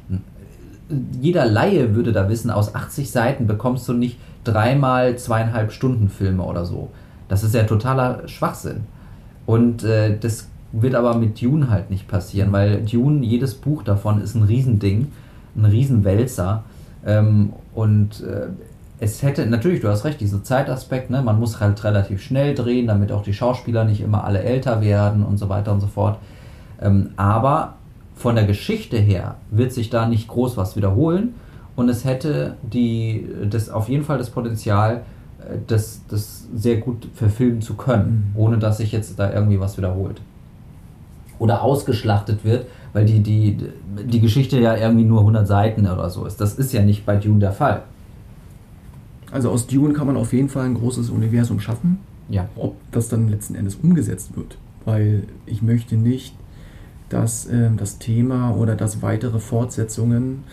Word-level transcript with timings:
jeder 1.21 1.45
Laie 1.45 1.95
würde 1.95 2.11
da 2.11 2.27
wissen, 2.29 2.49
aus 2.49 2.73
80 2.75 3.11
Seiten 3.11 3.47
bekommst 3.47 3.87
du 3.87 3.93
nicht 3.93 4.17
dreimal 4.51 5.17
zweieinhalb 5.17 5.71
Stunden 5.71 6.09
Filme 6.09 6.43
oder 6.43 6.65
so. 6.65 6.89
Das 7.27 7.43
ist 7.43 7.53
ja 7.53 7.63
totaler 7.63 8.27
Schwachsinn. 8.27 8.81
Und 9.45 9.83
äh, 9.83 10.17
das 10.17 10.47
wird 10.71 10.95
aber 10.95 11.15
mit 11.15 11.41
Dune 11.41 11.69
halt 11.69 11.89
nicht 11.89 12.07
passieren, 12.07 12.51
weil 12.51 12.81
Dune, 12.81 13.25
jedes 13.25 13.55
Buch 13.55 13.83
davon 13.83 14.21
ist 14.21 14.35
ein 14.35 14.43
Riesending, 14.43 15.11
ein 15.55 15.65
Riesenwälzer. 15.65 16.63
Ähm, 17.05 17.53
und 17.73 18.21
äh, 18.21 18.47
es 18.99 19.23
hätte, 19.23 19.45
natürlich, 19.45 19.81
du 19.81 19.87
hast 19.87 20.03
recht, 20.05 20.19
dieser 20.19 20.43
Zeitaspekt, 20.43 21.09
ne, 21.09 21.21
man 21.21 21.39
muss 21.39 21.59
halt 21.59 21.83
relativ 21.83 22.21
schnell 22.21 22.53
drehen, 22.53 22.87
damit 22.87 23.11
auch 23.11 23.23
die 23.23 23.33
Schauspieler 23.33 23.85
nicht 23.85 24.01
immer 24.01 24.25
alle 24.25 24.43
älter 24.43 24.81
werden 24.81 25.23
und 25.23 25.37
so 25.37 25.49
weiter 25.49 25.71
und 25.71 25.79
so 25.79 25.87
fort. 25.87 26.19
Ähm, 26.81 27.11
aber 27.15 27.75
von 28.15 28.35
der 28.35 28.45
Geschichte 28.45 28.97
her 28.97 29.35
wird 29.49 29.71
sich 29.71 29.89
da 29.89 30.07
nicht 30.07 30.27
groß 30.27 30.57
was 30.57 30.75
wiederholen 30.75 31.33
und 31.79 31.87
es 31.87 32.03
hätte 32.03 32.57
die, 32.61 33.25
das 33.49 33.69
auf 33.69 33.87
jeden 33.87 34.03
Fall 34.03 34.17
das 34.17 34.29
Potenzial, 34.29 35.03
äh, 35.39 35.57
das, 35.67 36.01
das 36.09 36.47
sehr 36.53 36.77
gut 36.77 37.07
verfilmen 37.13 37.61
zu 37.61 37.75
können, 37.75 38.31
Mhm. 38.33 38.39
ohne 38.39 38.57
dass 38.57 38.77
sich 38.77 38.91
jetzt 38.91 39.17
da 39.17 39.31
irgendwie 39.31 39.59
was 39.59 39.77
wiederholt. 39.77 40.19
Oder 41.39 41.61
ausgeschlachtet 41.61 42.43
wird, 42.43 42.65
weil 42.91 43.05
die, 43.05 43.21
die, 43.21 43.57
die 44.03 44.19
Geschichte 44.19 44.59
ja 44.59 44.75
irgendwie 44.75 45.05
nur 45.05 45.19
100 45.21 45.47
Seiten 45.47 45.87
oder 45.87 46.09
so 46.09 46.25
ist. 46.25 46.41
Das 46.41 46.55
ist 46.55 46.73
ja 46.73 46.81
nicht 46.83 47.05
bei 47.05 47.15
Dune 47.15 47.39
der 47.39 47.53
Fall. 47.53 47.83
Also 49.31 49.49
aus 49.49 49.65
Dune 49.65 49.93
kann 49.93 50.07
man 50.07 50.17
auf 50.17 50.33
jeden 50.33 50.49
Fall 50.49 50.65
ein 50.65 50.73
großes 50.73 51.09
Universum 51.09 51.61
schaffen. 51.61 51.99
Ja. 52.27 52.49
Ob 52.57 52.75
das 52.91 53.07
dann 53.07 53.29
letzten 53.29 53.55
Endes 53.55 53.75
umgesetzt 53.75 54.35
wird. 54.35 54.57
Weil 54.83 55.23
ich 55.45 55.61
möchte 55.61 55.95
nicht, 55.95 56.35
dass 57.07 57.47
ähm, 57.49 57.77
das 57.77 57.99
Thema 57.99 58.53
oder 58.55 58.75
dass 58.75 59.01
weitere 59.01 59.39
Fortsetzungen 59.39 60.43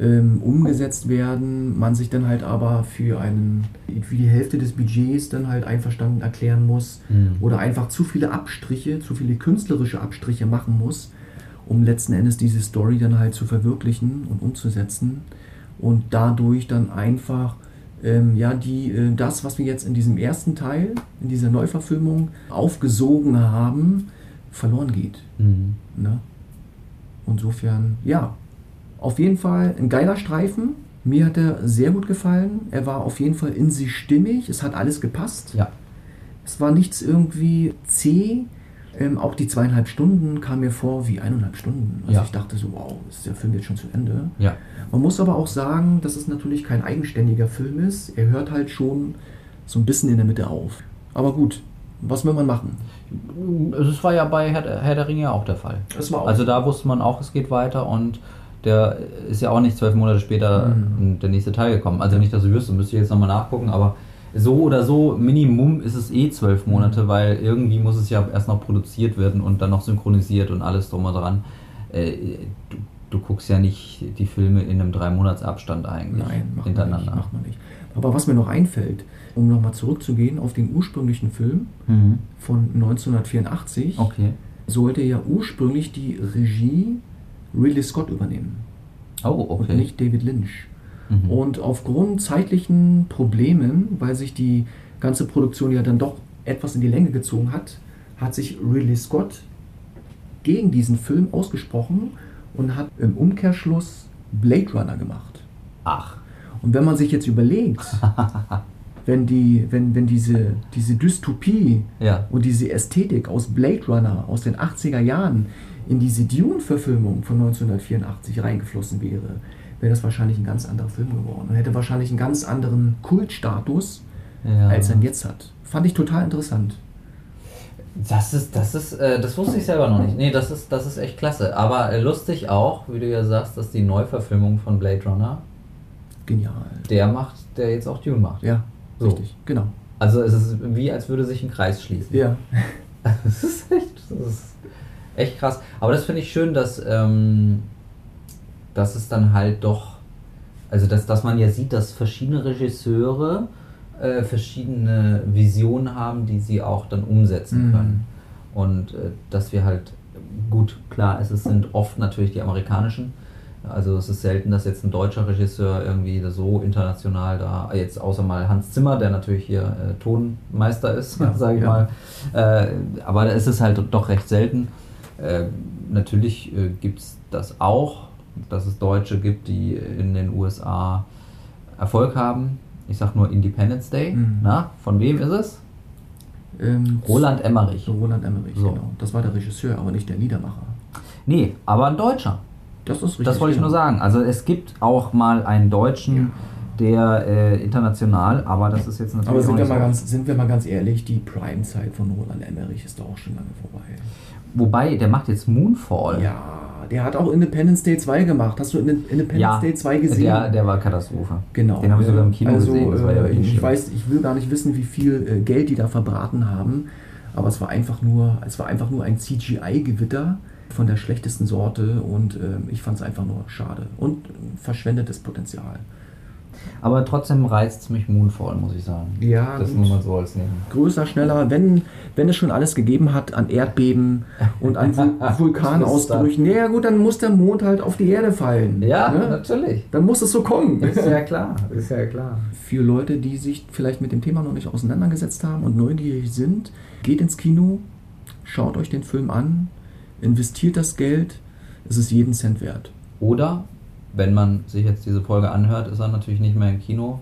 ähm, 0.00 0.40
umgesetzt 0.42 1.08
werden, 1.08 1.78
man 1.78 1.94
sich 1.94 2.10
dann 2.10 2.26
halt 2.26 2.42
aber 2.42 2.82
für 2.84 3.20
einen 3.20 3.64
für 4.02 4.16
die 4.16 4.26
Hälfte 4.26 4.58
des 4.58 4.72
Budgets 4.72 5.28
dann 5.28 5.46
halt 5.46 5.64
einverstanden 5.64 6.20
erklären 6.20 6.66
muss 6.66 7.00
Mhm. 7.08 7.36
oder 7.40 7.58
einfach 7.58 7.88
zu 7.88 8.02
viele 8.02 8.32
Abstriche, 8.32 8.98
zu 9.00 9.14
viele 9.14 9.36
künstlerische 9.36 10.00
Abstriche 10.00 10.46
machen 10.46 10.76
muss, 10.78 11.12
um 11.66 11.84
letzten 11.84 12.12
Endes 12.12 12.36
diese 12.36 12.60
Story 12.60 12.98
dann 12.98 13.18
halt 13.18 13.34
zu 13.34 13.44
verwirklichen 13.46 14.26
und 14.28 14.42
umzusetzen 14.42 15.22
und 15.78 16.04
dadurch 16.10 16.66
dann 16.66 16.90
einfach 16.90 17.54
ähm, 18.02 18.36
ja 18.36 18.52
die 18.52 18.90
äh, 18.90 19.14
das, 19.14 19.44
was 19.44 19.58
wir 19.58 19.64
jetzt 19.64 19.86
in 19.86 19.94
diesem 19.94 20.18
ersten 20.18 20.56
Teil, 20.56 20.92
in 21.20 21.28
dieser 21.28 21.50
Neuverfilmung 21.50 22.28
aufgesogen 22.50 23.38
haben, 23.38 24.08
verloren 24.50 24.92
geht. 24.92 25.22
Mhm. 25.38 25.74
Ne? 25.96 26.18
Insofern, 27.26 27.96
ja, 28.04 28.34
auf 29.04 29.18
jeden 29.18 29.36
Fall 29.38 29.74
ein 29.78 29.88
geiler 29.88 30.16
Streifen. 30.16 30.70
Mir 31.04 31.26
hat 31.26 31.36
er 31.36 31.66
sehr 31.68 31.90
gut 31.90 32.06
gefallen. 32.06 32.60
Er 32.70 32.86
war 32.86 33.02
auf 33.04 33.20
jeden 33.20 33.34
Fall 33.34 33.50
in 33.50 33.70
sich 33.70 33.94
stimmig. 33.94 34.48
Es 34.48 34.62
hat 34.62 34.74
alles 34.74 35.00
gepasst. 35.00 35.54
Ja. 35.54 35.68
Es 36.46 36.60
war 36.60 36.70
nichts 36.72 37.02
irgendwie 37.02 37.74
zäh. 37.86 38.44
Ähm, 38.98 39.18
auch 39.18 39.34
die 39.34 39.48
zweieinhalb 39.48 39.88
Stunden 39.88 40.40
kamen 40.40 40.60
mir 40.60 40.70
vor 40.70 41.08
wie 41.08 41.20
eineinhalb 41.20 41.56
Stunden. 41.56 42.02
Also 42.06 42.12
Ja. 42.12 42.22
ich 42.24 42.30
dachte 42.30 42.56
so, 42.56 42.68
wow, 42.72 42.94
ist 43.10 43.26
der 43.26 43.34
Film 43.34 43.52
jetzt 43.54 43.64
schon 43.66 43.76
zu 43.76 43.88
Ende? 43.92 44.30
Ja. 44.38 44.54
Man 44.92 45.00
muss 45.02 45.18
aber 45.20 45.34
auch 45.34 45.48
sagen, 45.48 46.00
dass 46.00 46.14
es 46.16 46.28
natürlich 46.28 46.62
kein 46.64 46.82
eigenständiger 46.84 47.48
Film 47.48 47.80
ist. 47.86 48.10
Er 48.16 48.26
hört 48.28 48.50
halt 48.52 48.70
schon 48.70 49.16
so 49.66 49.80
ein 49.80 49.84
bisschen 49.84 50.10
in 50.10 50.16
der 50.16 50.24
Mitte 50.24 50.46
auf. 50.48 50.78
Aber 51.12 51.32
gut, 51.32 51.60
was 52.02 52.24
will 52.24 52.34
man 52.34 52.46
machen? 52.46 52.76
Es 53.80 54.02
war 54.04 54.14
ja 54.14 54.24
bei 54.24 54.50
Herr, 54.50 54.62
der- 54.62 54.80
Herr 54.82 54.94
der 54.94 55.08
Ringe 55.08 55.32
auch 55.32 55.44
der 55.44 55.56
Fall. 55.56 55.78
Das 55.96 56.12
war 56.12 56.22
auch 56.22 56.26
Also 56.28 56.44
da 56.44 56.64
wusste 56.64 56.86
man 56.88 57.02
auch, 57.02 57.20
es 57.20 57.32
geht 57.32 57.50
weiter 57.50 57.88
und 57.88 58.20
der 58.64 58.98
ist 59.28 59.42
ja 59.42 59.50
auch 59.50 59.60
nicht 59.60 59.76
zwölf 59.76 59.94
Monate 59.94 60.20
später 60.20 60.68
Mhm. 60.74 61.18
der 61.20 61.28
nächste 61.30 61.52
Teil 61.52 61.76
gekommen. 61.76 62.00
Also 62.00 62.18
nicht, 62.18 62.32
dass 62.32 62.42
du 62.42 62.50
wüsste, 62.50 62.72
müsste 62.72 62.96
ich 62.96 63.02
jetzt 63.02 63.10
nochmal 63.10 63.28
nachgucken, 63.28 63.68
aber 63.68 63.96
so 64.34 64.54
oder 64.62 64.82
so, 64.84 65.16
Minimum 65.16 65.80
ist 65.82 65.94
es 65.94 66.10
eh 66.10 66.28
zwölf 66.30 66.66
Monate, 66.66 67.04
Mhm. 67.04 67.08
weil 67.08 67.36
irgendwie 67.36 67.78
muss 67.78 67.96
es 67.96 68.10
ja 68.10 68.26
erst 68.32 68.48
noch 68.48 68.60
produziert 68.60 69.16
werden 69.18 69.40
und 69.40 69.60
dann 69.62 69.70
noch 69.70 69.82
synchronisiert 69.82 70.50
und 70.50 70.62
alles 70.62 70.90
drum 70.90 71.04
und 71.04 71.14
dran. 71.14 71.44
Äh, 71.92 72.12
du, 72.70 72.76
du 73.10 73.18
guckst 73.20 73.48
ja 73.48 73.58
nicht 73.60 74.02
die 74.18 74.26
Filme 74.26 74.62
in 74.62 74.80
einem 74.80 74.90
drei 74.90 75.10
Monats 75.10 75.42
Abstand 75.42 75.86
eigentlich 75.86 76.26
Nein, 76.26 76.28
macht 76.28 76.46
man, 76.46 76.54
nicht, 76.56 76.64
hintereinander. 76.64 77.14
macht 77.14 77.32
man 77.32 77.42
nicht. 77.42 77.58
Aber 77.94 78.12
was 78.12 78.26
mir 78.26 78.34
noch 78.34 78.48
einfällt, 78.48 79.04
um 79.36 79.46
nochmal 79.46 79.72
zurückzugehen 79.72 80.40
auf 80.40 80.52
den 80.52 80.74
ursprünglichen 80.74 81.30
Film 81.30 81.66
Mhm. 81.86 82.18
von 82.38 82.70
1984, 82.74 83.98
Okay. 84.00 84.30
sollte 84.66 85.00
ja 85.02 85.20
ursprünglich 85.28 85.92
die 85.92 86.18
Regie 86.34 86.96
Ridley 87.58 87.82
Scott 87.82 88.10
übernehmen 88.10 88.56
Oh, 89.22 89.30
und 89.30 89.64
okay. 89.64 89.76
nicht 89.76 90.00
David 90.00 90.22
Lynch. 90.22 90.66
Mhm. 91.08 91.30
Und 91.30 91.58
aufgrund 91.58 92.20
zeitlichen 92.20 93.06
Problemen, 93.08 93.96
weil 93.98 94.14
sich 94.14 94.34
die 94.34 94.66
ganze 95.00 95.26
Produktion 95.26 95.72
ja 95.72 95.82
dann 95.82 95.98
doch 95.98 96.16
etwas 96.44 96.74
in 96.74 96.80
die 96.80 96.88
Länge 96.88 97.10
gezogen 97.10 97.52
hat, 97.52 97.78
hat 98.18 98.34
sich 98.34 98.58
Ridley 98.62 98.96
Scott 98.96 99.40
gegen 100.42 100.70
diesen 100.70 100.98
Film 100.98 101.28
ausgesprochen 101.32 102.10
und 102.54 102.76
hat 102.76 102.88
im 102.98 103.16
Umkehrschluss 103.16 104.06
Blade 104.32 104.72
Runner 104.72 104.96
gemacht. 104.96 105.40
Ach. 105.84 106.16
Und 106.62 106.74
wenn 106.74 106.84
man 106.84 106.96
sich 106.96 107.10
jetzt 107.12 107.26
überlegt, 107.26 107.84
wenn, 109.06 109.26
die, 109.26 109.66
wenn, 109.70 109.94
wenn 109.94 110.06
diese, 110.06 110.54
diese 110.74 110.94
Dystopie 110.96 111.82
Ja. 112.00 112.26
und 112.30 112.44
diese 112.44 112.70
Ästhetik 112.70 113.28
aus 113.28 113.48
Blade 113.48 113.86
Runner 113.86 114.24
aus 114.28 114.42
den 114.42 114.56
80er 114.56 115.00
Jahren 115.00 115.46
in 115.88 116.00
diese 116.00 116.24
Dune-Verfilmung 116.24 117.22
von 117.22 117.36
1984 117.36 118.42
reingeflossen 118.42 119.00
wäre, 119.00 119.40
wäre 119.80 119.90
das 119.90 120.02
wahrscheinlich 120.02 120.38
ein 120.38 120.44
ganz 120.44 120.66
anderer 120.66 120.88
Film 120.88 121.10
geworden 121.10 121.48
und 121.48 121.54
hätte 121.56 121.74
wahrscheinlich 121.74 122.10
einen 122.10 122.18
ganz 122.18 122.44
anderen 122.44 122.96
Kultstatus, 123.02 124.02
ja. 124.44 124.68
als 124.68 124.88
er 124.88 124.96
ihn 124.96 125.02
jetzt 125.02 125.24
hat. 125.24 125.52
Fand 125.62 125.86
ich 125.86 125.94
total 125.94 126.24
interessant. 126.24 126.76
Das 128.08 128.34
ist, 128.34 128.56
das 128.56 128.74
ist, 128.74 128.94
äh, 128.94 129.20
das 129.20 129.36
wusste 129.38 129.56
ich 129.58 129.66
selber 129.66 129.88
noch 129.88 130.00
nicht. 130.04 130.16
Nee, 130.16 130.30
das 130.32 130.50
ist, 130.50 130.70
das 130.72 130.84
ist 130.86 130.98
echt 130.98 131.16
klasse. 131.16 131.56
Aber 131.56 131.92
äh, 131.92 132.00
lustig 132.00 132.48
auch, 132.48 132.84
wie 132.88 132.98
du 132.98 133.08
ja 133.08 133.24
sagst, 133.24 133.56
dass 133.56 133.70
die 133.70 133.82
Neuverfilmung 133.82 134.58
von 134.58 134.78
Blade 134.80 135.02
Runner, 135.04 135.42
Genial. 136.26 136.52
der 136.90 137.06
macht, 137.06 137.36
der 137.56 137.70
jetzt 137.70 137.86
auch 137.86 137.98
Dune 137.98 138.16
macht. 138.16 138.42
Ja, 138.42 138.64
So. 138.98 139.06
richtig, 139.10 139.36
genau. 139.44 139.66
Also 140.00 140.22
es 140.22 140.32
ist 140.32 140.56
wie, 140.74 140.90
als 140.90 141.08
würde 141.08 141.24
sich 141.24 141.42
ein 141.44 141.50
Kreis 141.50 141.82
schließen. 141.82 142.14
Ja. 142.16 142.36
Das 143.22 143.44
ist 143.44 143.70
echt, 143.70 143.96
das 144.08 144.28
ist 144.28 144.53
echt 145.16 145.38
krass. 145.38 145.60
Aber 145.80 145.92
das 145.92 146.04
finde 146.04 146.20
ich 146.22 146.32
schön, 146.32 146.54
dass, 146.54 146.82
ähm, 146.86 147.62
dass 148.74 148.94
es 148.96 149.08
dann 149.08 149.32
halt 149.32 149.62
doch, 149.64 149.94
also 150.70 150.86
dass, 150.86 151.06
dass 151.06 151.22
man 151.24 151.38
ja 151.38 151.48
sieht, 151.48 151.72
dass 151.72 151.92
verschiedene 151.92 152.44
Regisseure 152.44 153.48
äh, 154.00 154.22
verschiedene 154.22 155.22
Visionen 155.26 155.94
haben, 155.94 156.26
die 156.26 156.40
sie 156.40 156.60
auch 156.62 156.86
dann 156.86 157.04
umsetzen 157.04 157.68
Mhm. 157.68 157.72
können. 157.72 158.06
Und 158.54 158.92
äh, 158.94 159.10
dass 159.30 159.52
wir 159.52 159.64
halt, 159.64 159.92
gut, 160.50 160.76
klar, 160.90 161.20
es 161.20 161.28
sind 161.28 161.68
oft 161.72 161.98
natürlich 161.98 162.32
die 162.32 162.42
amerikanischen. 162.42 163.12
Also 163.68 163.96
es 163.96 164.08
ist 164.10 164.20
selten, 164.20 164.50
dass 164.50 164.64
jetzt 164.66 164.84
ein 164.84 164.90
deutscher 164.90 165.26
Regisseur 165.26 165.82
irgendwie 165.84 166.22
so 166.28 166.60
international 166.62 167.38
da, 167.38 167.70
jetzt 167.72 167.98
außer 167.98 168.22
mal 168.22 168.46
Hans 168.46 168.72
Zimmer, 168.72 168.96
der 168.98 169.08
natürlich 169.10 169.46
hier 169.46 169.62
äh, 169.62 169.94
Tonmeister 170.02 170.92
ist, 170.94 171.18
Ja, 171.18 171.32
sage 171.36 171.56
ich 171.58 171.62
ja. 171.62 171.68
mal. 171.68 171.88
Äh, 172.62 172.74
aber 173.06 173.32
es 173.32 173.46
ist 173.46 173.60
halt 173.62 173.80
doch 173.90 174.08
recht 174.08 174.28
selten. 174.28 174.68
Äh, 175.18 175.44
natürlich 175.90 176.52
äh, 176.56 176.70
gibt 176.80 176.98
es 176.98 177.16
das 177.30 177.60
auch, 177.60 178.08
dass 178.48 178.66
es 178.66 178.78
Deutsche 178.78 179.18
gibt, 179.20 179.48
die 179.48 179.74
in 179.74 180.14
den 180.14 180.32
USA 180.36 181.04
Erfolg 181.78 182.16
haben. 182.16 182.58
Ich 182.88 182.98
sag 182.98 183.14
nur 183.16 183.30
Independence 183.30 183.90
Day. 183.90 184.12
Mhm. 184.12 184.38
Na, 184.42 184.70
von 184.82 184.98
wem 185.00 185.18
ist 185.18 185.30
es? 185.30 185.58
Ähm, 186.60 187.02
Roland 187.08 187.42
Emmerich. 187.44 187.88
Roland 187.88 188.24
Emmerich, 188.24 188.56
So. 188.56 188.70
genau. 188.70 188.90
Das 188.98 189.12
war 189.14 189.22
der 189.22 189.34
Regisseur, 189.34 189.78
aber 189.78 189.90
nicht 189.90 190.08
der 190.08 190.16
Liedermacher. 190.16 190.62
Nee, 191.26 191.54
aber 191.66 191.86
ein 191.86 191.96
Deutscher. 191.96 192.38
Das 192.84 192.98
ist 192.98 193.04
richtig. 193.04 193.26
Das 193.26 193.40
wollte 193.40 193.54
ich 193.54 193.60
nur 193.60 193.70
sagen. 193.70 194.00
Also 194.00 194.20
es 194.20 194.44
gibt 194.44 194.74
auch 194.80 195.12
mal 195.12 195.44
einen 195.46 195.70
Deutschen, 195.70 196.32
der 196.78 197.24
äh, 197.26 197.62
international, 197.62 198.44
aber 198.44 198.68
das 198.70 198.86
ist 198.86 198.98
jetzt 199.00 199.14
natürlich 199.14 199.28
Aber 199.30 199.38
auch 199.40 199.44
sind 199.44 199.58
wir, 199.58 199.64
mal 199.66 199.78
ganz, 199.78 200.10
sind 200.10 200.26
wir 200.26 200.34
mal 200.34 200.48
ganz 200.48 200.66
ehrlich, 200.66 201.04
die 201.04 201.18
Prime-Zeit 201.18 201.94
von 201.94 202.10
Roland 202.10 202.42
Emmerich 202.46 202.84
ist 202.84 202.98
doch 202.98 203.06
auch 203.10 203.18
schon 203.18 203.34
lange 203.36 203.48
vorbei. 203.60 203.84
Wobei, 204.54 204.96
der 204.96 205.08
macht 205.08 205.28
jetzt 205.28 205.48
Moonfall. 205.48 206.22
Ja, 206.22 206.34
der 206.90 207.04
hat 207.04 207.16
auch 207.16 207.32
Independence 207.32 207.82
Day 207.82 207.96
2 207.96 208.24
gemacht. 208.24 208.58
Hast 208.60 208.74
du 208.74 208.78
Inde- 208.78 208.92
Independence 209.08 209.40
Ja, 209.40 209.58
Day 209.60 209.74
2 209.74 209.98
gesehen? 209.98 210.24
Der, 210.24 210.48
der 210.50 210.66
war 210.66 210.78
Katastrophe. 210.78 211.34
Genau. 211.52 211.80
Den 211.80 211.90
habe 211.92 212.02
ich 212.02 212.08
sogar 212.08 212.24
im 212.24 212.30
Kino 212.30 212.50
also, 212.52 212.72
gesehen. 212.72 212.92
Ja 212.98 213.24
äh, 213.24 213.30
ich 213.32 213.50
schlimm. 213.50 213.62
weiß, 213.62 213.90
ich 213.94 214.08
will 214.10 214.20
gar 214.20 214.34
nicht 214.34 214.50
wissen, 214.50 214.76
wie 214.76 214.82
viel 214.82 215.26
äh, 215.28 215.40
Geld 215.40 215.70
die 215.70 215.74
da 215.74 215.88
verbraten 215.88 216.50
haben, 216.50 216.86
aber 217.34 217.48
es 217.48 217.60
war 217.60 217.68
einfach 217.68 218.00
nur, 218.02 218.38
es 218.46 218.58
war 218.58 218.66
einfach 218.66 218.90
nur 218.90 219.02
ein 219.02 219.18
CGI-Gewitter 219.18 220.38
von 220.70 220.86
der 220.86 220.96
schlechtesten 220.96 221.46
Sorte 221.46 222.00
und 222.00 222.36
ähm, 222.36 222.64
ich 222.68 222.82
fand 222.82 222.96
es 222.98 223.02
einfach 223.02 223.24
nur 223.24 223.44
schade 223.48 223.86
und 223.96 224.26
äh, 224.26 224.30
verschwendetes 224.56 225.18
Potenzial. 225.18 225.80
Aber 226.80 227.04
trotzdem 227.04 227.46
reizt 227.46 227.82
es 227.82 227.90
mich 227.90 228.08
Moonfall, 228.08 228.56
muss 228.56 228.74
ich 228.74 228.84
sagen. 228.84 229.16
Ja, 229.20 229.58
Das 229.58 229.72
nur 229.72 229.88
mal 229.88 230.02
so 230.02 230.16
als 230.16 230.34
Neben. 230.36 230.50
Größer, 230.70 231.06
schneller, 231.06 231.48
wenn, 231.50 231.82
wenn 232.16 232.28
es 232.28 232.36
schon 232.36 232.50
alles 232.50 232.74
gegeben 232.74 233.14
hat 233.14 233.34
an 233.34 233.48
Erdbeben 233.48 234.24
und 234.60 234.76
an 234.76 234.96
Vul 234.96 235.14
Vulkanausbrüchen, 235.38 236.46
ja 236.46 236.66
gut, 236.66 236.84
dann 236.84 236.98
muss 236.98 237.18
der 237.18 237.30
Mond 237.30 237.62
halt 237.62 237.80
auf 237.80 237.96
die 237.96 238.08
Erde 238.08 238.32
fallen. 238.32 238.82
Ja, 238.82 239.10
ne? 239.10 239.28
natürlich. 239.28 239.84
Dann 239.90 240.04
muss 240.04 240.22
es 240.22 240.32
so 240.32 240.42
kommen. 240.42 240.82
Ist 240.82 240.96
ja 240.96 241.22
klar. 241.22 241.56
Ist 241.70 241.90
ja 241.90 242.06
klar. 242.06 242.38
Für 242.64 242.82
Leute, 242.82 243.16
die 243.16 243.36
sich 243.36 243.66
vielleicht 243.70 244.00
mit 244.00 244.12
dem 244.12 244.20
Thema 244.20 244.42
noch 244.42 244.52
nicht 244.52 244.66
auseinandergesetzt 244.66 245.44
haben 245.44 245.64
und 245.64 245.76
neugierig 245.76 246.32
sind, 246.32 246.72
geht 247.02 247.20
ins 247.20 247.36
Kino, 247.36 247.78
schaut 248.44 248.76
euch 248.76 248.90
den 248.90 249.02
Film 249.02 249.30
an, 249.30 249.68
investiert 250.20 250.76
das 250.76 250.96
Geld, 250.96 251.36
es 251.88 251.96
ist 251.96 252.10
jeden 252.10 252.32
Cent 252.32 252.60
wert. 252.60 252.90
Oder, 253.20 253.64
wenn 254.16 254.32
man 254.34 254.64
sich 254.66 254.84
jetzt 254.84 255.04
diese 255.06 255.20
Folge 255.20 255.50
anhört, 255.50 255.88
ist 255.88 256.00
er 256.00 256.08
natürlich 256.08 256.40
nicht 256.40 256.56
mehr 256.56 256.70
im 256.70 256.80
Kino. 256.80 257.20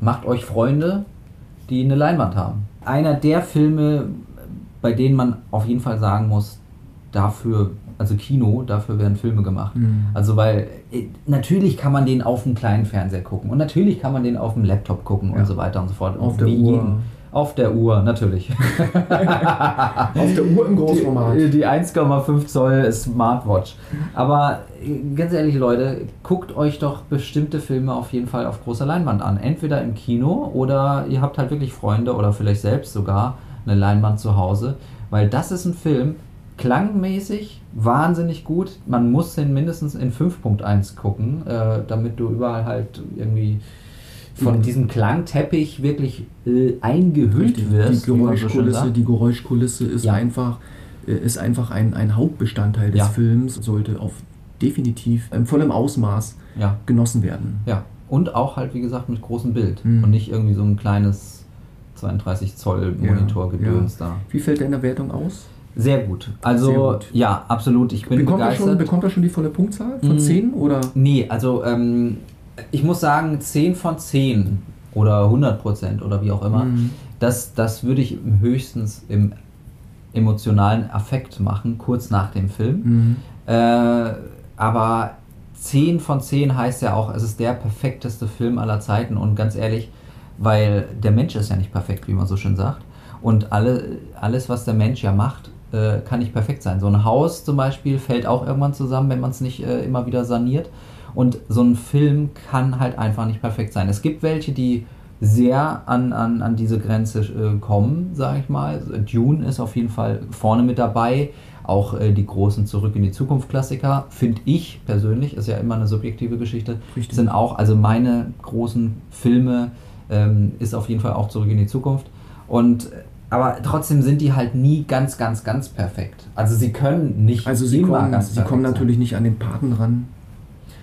Macht 0.00 0.26
euch 0.26 0.44
Freunde, 0.44 1.04
die 1.70 1.84
eine 1.84 1.94
Leinwand 1.94 2.34
haben. 2.34 2.62
Einer 2.84 3.14
der 3.14 3.42
Filme, 3.42 4.06
bei 4.80 4.92
denen 4.92 5.14
man 5.14 5.36
auf 5.52 5.64
jeden 5.66 5.80
Fall 5.80 5.98
sagen 5.98 6.28
muss, 6.28 6.58
dafür, 7.12 7.70
also 7.98 8.16
Kino, 8.16 8.62
dafür 8.66 8.98
werden 8.98 9.16
Filme 9.16 9.42
gemacht. 9.42 9.76
Mhm. 9.76 10.06
Also 10.14 10.34
weil 10.36 10.66
äh, 10.90 11.04
natürlich 11.26 11.76
kann 11.76 11.92
man 11.92 12.06
den 12.06 12.22
auf 12.22 12.42
dem 12.42 12.54
kleinen 12.54 12.84
Fernseher 12.86 13.22
gucken 13.22 13.50
und 13.50 13.58
natürlich 13.58 14.00
kann 14.00 14.12
man 14.12 14.24
den 14.24 14.36
auf 14.36 14.54
dem 14.54 14.64
Laptop 14.64 15.04
gucken 15.04 15.30
Ja. 15.30 15.36
und 15.40 15.46
so 15.46 15.56
weiter 15.56 15.80
und 15.80 15.88
so 15.88 15.94
fort. 15.94 16.18
Auf 16.18 16.32
Und 16.32 16.40
der 16.40 16.46
wie 16.48 16.58
Uhr. 16.58 16.72
jeden- 16.72 16.94
Auf 17.32 17.54
der 17.54 17.74
Uhr, 17.74 18.02
natürlich. 18.02 18.50
Auf 18.52 20.34
der 20.34 20.44
Uhr 20.44 20.66
im 20.66 20.76
Großformat. 20.76 21.38
Die, 21.38 21.50
die 21.50 21.66
1,5 21.66 22.46
Zoll 22.46 22.92
Smartwatch. 22.92 23.74
Aber 24.12 24.60
äh, 24.84 25.16
ganz 25.16 25.32
ehrlich, 25.32 25.54
Leute, 25.54 26.02
guckt 26.22 26.54
euch 26.54 26.78
doch 26.78 27.00
bestimmte 27.02 27.60
Filme 27.60 27.94
auf 27.94 28.12
jeden 28.12 28.26
Fall 28.26 28.44
auf 28.44 28.62
großer 28.62 28.84
Leinwand 28.84 29.22
an. 29.22 29.38
Entweder 29.38 29.80
im 29.80 29.94
Kino 29.94 30.50
oder 30.52 31.06
ihr 31.08 31.22
habt 31.22 31.38
halt 31.38 31.50
wirklich 31.50 31.72
Freunde 31.72 32.14
oder 32.14 32.34
vielleicht 32.34 32.60
selbst 32.60 32.92
sogar 32.92 33.38
eine 33.64 33.76
Leinwand 33.76 34.20
zu 34.20 34.36
Hause. 34.36 34.76
Weil 35.08 35.30
das 35.30 35.52
ist 35.52 35.64
ein 35.64 35.74
Film, 35.74 36.16
klangmäßig 36.58 37.62
wahnsinnig 37.72 38.44
gut. 38.44 38.78
Man 38.84 39.10
muss 39.10 39.34
den 39.34 39.54
mindestens 39.54 39.94
in 39.94 40.12
5.1 40.12 40.96
gucken, 40.96 41.46
äh, 41.46 41.78
damit 41.88 42.20
du 42.20 42.28
überall 42.28 42.66
halt 42.66 43.00
irgendwie 43.16 43.60
von 44.34 44.58
Mhm. 44.58 44.62
diesem 44.62 44.88
Klangteppich 44.88 45.82
wirklich 45.82 46.24
äh, 46.46 46.74
eingehüllt 46.80 47.56
Richtig. 47.58 47.70
wirst. 47.70 48.06
Die 48.06 48.12
Geräuschkulisse, 48.12 48.90
die 48.90 49.04
Geräuschkulisse 49.04 49.84
ist 49.86 50.04
Ja. 50.04 50.14
einfach, 50.14 50.58
äh, 51.06 51.12
ist 51.12 51.38
einfach 51.38 51.70
ein, 51.70 51.94
ein 51.94 52.16
Hauptbestandteil 52.16 52.90
des 52.90 52.98
Ja. 52.98 53.04
Films, 53.06 53.54
sollte 53.56 54.00
auf 54.00 54.12
definitiv 54.60 55.28
in 55.32 55.46
vollem 55.46 55.70
Ausmaß 55.70 56.36
Ja. 56.58 56.76
genossen 56.86 57.22
werden. 57.22 57.60
Ja, 57.66 57.84
und 58.08 58.34
auch 58.34 58.56
halt, 58.56 58.74
wie 58.74 58.80
gesagt, 58.80 59.08
mit 59.08 59.20
großem 59.22 59.52
Bild 59.54 59.84
Mhm. 59.84 60.04
und 60.04 60.10
nicht 60.10 60.30
irgendwie 60.30 60.54
so 60.54 60.62
ein 60.62 60.76
kleines 60.76 61.44
32 61.96 62.56
Zoll 62.56 62.94
Monitor-Gedöns 62.98 63.96
da. 63.96 64.16
Wie 64.30 64.38
fällt 64.40 64.60
deine 64.60 64.82
Wertung 64.82 65.10
aus? 65.10 65.46
Sehr 65.76 65.98
gut. 66.00 66.30
Also, 66.42 66.66
Sehr 66.66 66.76
gut. 66.78 67.06
ja, 67.12 67.44
absolut. 67.48 67.92
Ich 67.92 68.06
bin 68.06 68.18
bekommt, 68.18 68.40
er 68.40 68.46
begeistert. 68.46 68.68
schon, 68.68 68.78
bekommt 68.78 69.04
er 69.04 69.10
schon 69.10 69.22
die 69.22 69.28
volle 69.30 69.48
Punktzahl 69.48 69.98
von 70.00 70.14
Mhm. 70.14 70.18
10 70.18 70.52
oder? 70.52 70.80
nee, 70.94 71.26
also 71.28 71.64
ähm, 71.64 72.18
ich 72.70 72.82
muss 72.84 73.00
sagen, 73.00 73.40
10 73.40 73.74
von 73.74 73.98
10 73.98 74.62
oder 74.94 75.24
100 75.24 75.60
Prozent 75.62 76.02
oder 76.02 76.22
wie 76.22 76.30
auch 76.30 76.44
immer, 76.44 76.64
Mhm. 76.64 76.90
das, 77.18 77.54
das 77.54 77.82
würde 77.84 78.02
ich 78.02 78.18
höchstens 78.40 79.04
im 79.08 79.32
emotionalen 80.12 80.90
Affekt 80.90 81.40
machen, 81.40 81.78
kurz 81.78 82.10
nach 82.10 82.30
dem 82.32 82.48
Film. 82.50 82.82
Mhm. 82.84 83.16
Äh, 83.46 84.12
aber 84.56 85.12
10 85.54 86.00
von 86.00 86.20
10 86.20 86.56
heißt 86.56 86.82
ja 86.82 86.94
auch, 86.94 87.14
es 87.14 87.22
ist 87.22 87.40
der 87.40 87.54
perfekteste 87.54 88.26
Film 88.28 88.58
aller 88.58 88.80
Zeiten 88.80 89.16
und 89.16 89.34
ganz 89.36 89.56
ehrlich, 89.56 89.90
weil 90.38 90.86
der 91.02 91.12
Mensch 91.12 91.34
ist 91.36 91.50
ja 91.50 91.56
nicht 91.56 91.72
perfekt, 91.72 92.08
wie 92.08 92.12
man 92.12 92.26
so 92.26 92.36
schön 92.36 92.56
sagt. 92.56 92.82
Und 93.22 93.52
alle, 93.52 93.98
alles, 94.20 94.48
was 94.48 94.64
der 94.64 94.74
Mensch 94.74 95.02
ja 95.02 95.12
macht, 95.12 95.50
äh, 95.72 95.98
kann 96.00 96.18
nicht 96.18 96.32
perfekt 96.32 96.62
sein. 96.62 96.80
So 96.80 96.88
ein 96.88 97.04
Haus 97.04 97.44
zum 97.44 97.56
Beispiel 97.56 97.98
fällt 97.98 98.26
auch 98.26 98.46
irgendwann 98.46 98.74
zusammen, 98.74 99.08
wenn 99.08 99.20
man 99.20 99.30
es 99.30 99.40
nicht 99.40 99.64
äh, 99.64 99.84
immer 99.84 100.04
wieder 100.06 100.24
saniert. 100.24 100.68
Und 101.14 101.38
so 101.48 101.62
ein 101.62 101.76
Film 101.76 102.30
kann 102.50 102.80
halt 102.80 102.98
einfach 102.98 103.26
nicht 103.26 103.40
perfekt 103.40 103.72
sein. 103.72 103.88
Es 103.88 104.02
gibt 104.02 104.22
welche, 104.22 104.52
die 104.52 104.86
sehr 105.20 105.82
an, 105.86 106.12
an, 106.12 106.42
an 106.42 106.56
diese 106.56 106.80
Grenze 106.80 107.20
äh, 107.20 107.58
kommen, 107.60 108.10
sage 108.14 108.40
ich 108.40 108.48
mal. 108.48 108.82
Dune 109.10 109.46
ist 109.46 109.60
auf 109.60 109.76
jeden 109.76 109.88
Fall 109.88 110.20
vorne 110.30 110.64
mit 110.64 110.78
dabei. 110.78 111.30
Auch 111.62 111.94
äh, 111.94 112.12
die 112.12 112.26
großen 112.26 112.66
Zurück 112.66 112.96
in 112.96 113.02
die 113.02 113.12
Zukunft 113.12 113.48
Klassiker, 113.48 114.06
finde 114.10 114.40
ich 114.46 114.80
persönlich, 114.84 115.36
ist 115.36 115.46
ja 115.46 115.58
immer 115.58 115.76
eine 115.76 115.86
subjektive 115.86 116.38
Geschichte, 116.38 116.78
Richtig. 116.96 117.14
sind 117.14 117.28
auch, 117.28 117.56
also 117.56 117.76
meine 117.76 118.32
großen 118.42 119.00
Filme 119.10 119.70
ähm, 120.10 120.52
ist 120.58 120.74
auf 120.74 120.88
jeden 120.88 121.00
Fall 121.00 121.12
auch 121.12 121.28
Zurück 121.28 121.50
in 121.50 121.58
die 121.58 121.68
Zukunft. 121.68 122.06
Und 122.48 122.90
aber 123.30 123.56
trotzdem 123.62 124.02
sind 124.02 124.20
die 124.20 124.34
halt 124.34 124.54
nie 124.54 124.84
ganz, 124.86 125.16
ganz, 125.16 125.42
ganz 125.42 125.68
perfekt. 125.68 126.26
Also 126.34 126.54
sie 126.54 126.70
können 126.70 127.24
nicht 127.24 127.46
Also 127.46 127.64
sie 127.64 127.80
kommen, 127.80 128.10
ganz 128.10 128.34
sie 128.34 128.42
kommen 128.42 128.60
natürlich 128.60 128.98
nicht 128.98 129.16
an 129.16 129.24
den 129.24 129.38
Paten 129.38 129.72
ran. 129.72 130.08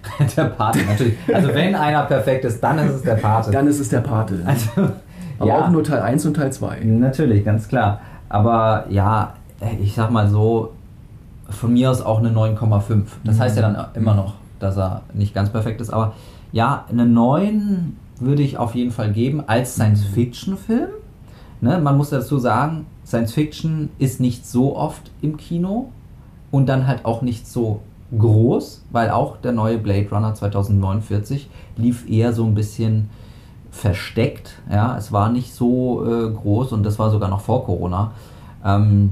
der 0.37 0.45
Pate 0.45 0.79
natürlich. 0.87 1.15
Also 1.33 1.49
wenn 1.53 1.75
einer 1.75 2.03
perfekt 2.03 2.45
ist, 2.45 2.61
dann 2.63 2.79
ist 2.79 2.93
es 2.95 3.01
der 3.03 3.15
Pate. 3.15 3.51
Dann 3.51 3.67
ist 3.67 3.79
es 3.79 3.89
der 3.89 4.01
Pate. 4.01 4.41
also, 4.45 4.69
Aber 5.39 5.47
ja, 5.47 5.65
auch 5.65 5.69
nur 5.69 5.83
Teil 5.83 6.01
1 6.01 6.25
und 6.25 6.33
Teil 6.35 6.51
2. 6.51 6.79
natürlich, 6.85 7.43
ganz 7.45 7.67
klar. 7.67 7.99
Aber 8.29 8.85
ja, 8.89 9.33
ich 9.81 9.93
sag 9.95 10.11
mal 10.11 10.27
so, 10.29 10.73
von 11.49 11.73
mir 11.73 11.89
aus 11.91 12.01
auch 12.01 12.19
eine 12.19 12.29
9,5. 12.29 13.03
Das 13.23 13.37
Mhm. 13.37 13.39
heißt 13.41 13.55
ja 13.57 13.61
dann 13.71 13.85
immer 13.95 14.13
noch, 14.15 14.35
dass 14.59 14.77
er 14.77 15.01
nicht 15.13 15.33
ganz 15.33 15.49
perfekt 15.49 15.81
ist. 15.81 15.89
Aber 15.91 16.13
ja, 16.51 16.85
eine 16.89 17.05
9 17.05 17.95
würde 18.19 18.41
ich 18.43 18.57
auf 18.57 18.75
jeden 18.75 18.91
Fall 18.91 19.11
geben 19.11 19.43
als 19.47 19.77
Mhm. 19.77 19.81
Science-Fiction-Film. 19.81 20.89
Ne, 21.61 21.79
man 21.79 21.97
muss 21.97 22.09
dazu 22.11 22.37
sagen, 22.37 22.85
Science-Fiction 23.05 23.89
ist 23.99 24.19
nicht 24.21 24.45
so 24.47 24.75
oft 24.77 25.11
im 25.21 25.35
Kino 25.37 25.89
und 26.51 26.67
dann 26.69 26.87
halt 26.87 27.03
auch 27.05 27.21
nicht 27.21 27.47
so 27.47 27.81
groß, 28.17 28.83
weil 28.91 29.09
auch 29.09 29.37
der 29.37 29.51
neue 29.51 29.77
Blade 29.77 30.07
Runner 30.11 30.33
2049 30.33 31.49
lief 31.77 32.09
eher 32.09 32.33
so 32.33 32.45
ein 32.45 32.55
bisschen 32.55 33.09
versteckt. 33.71 34.61
Ja, 34.71 34.97
es 34.97 35.11
war 35.11 35.31
nicht 35.31 35.53
so 35.53 36.05
äh, 36.05 36.31
groß 36.31 36.71
und 36.73 36.83
das 36.83 36.97
war 36.97 37.11
sogar 37.11 37.29
noch 37.29 37.41
vor 37.41 37.65
Corona. 37.65 38.11
Ähm, 38.65 39.11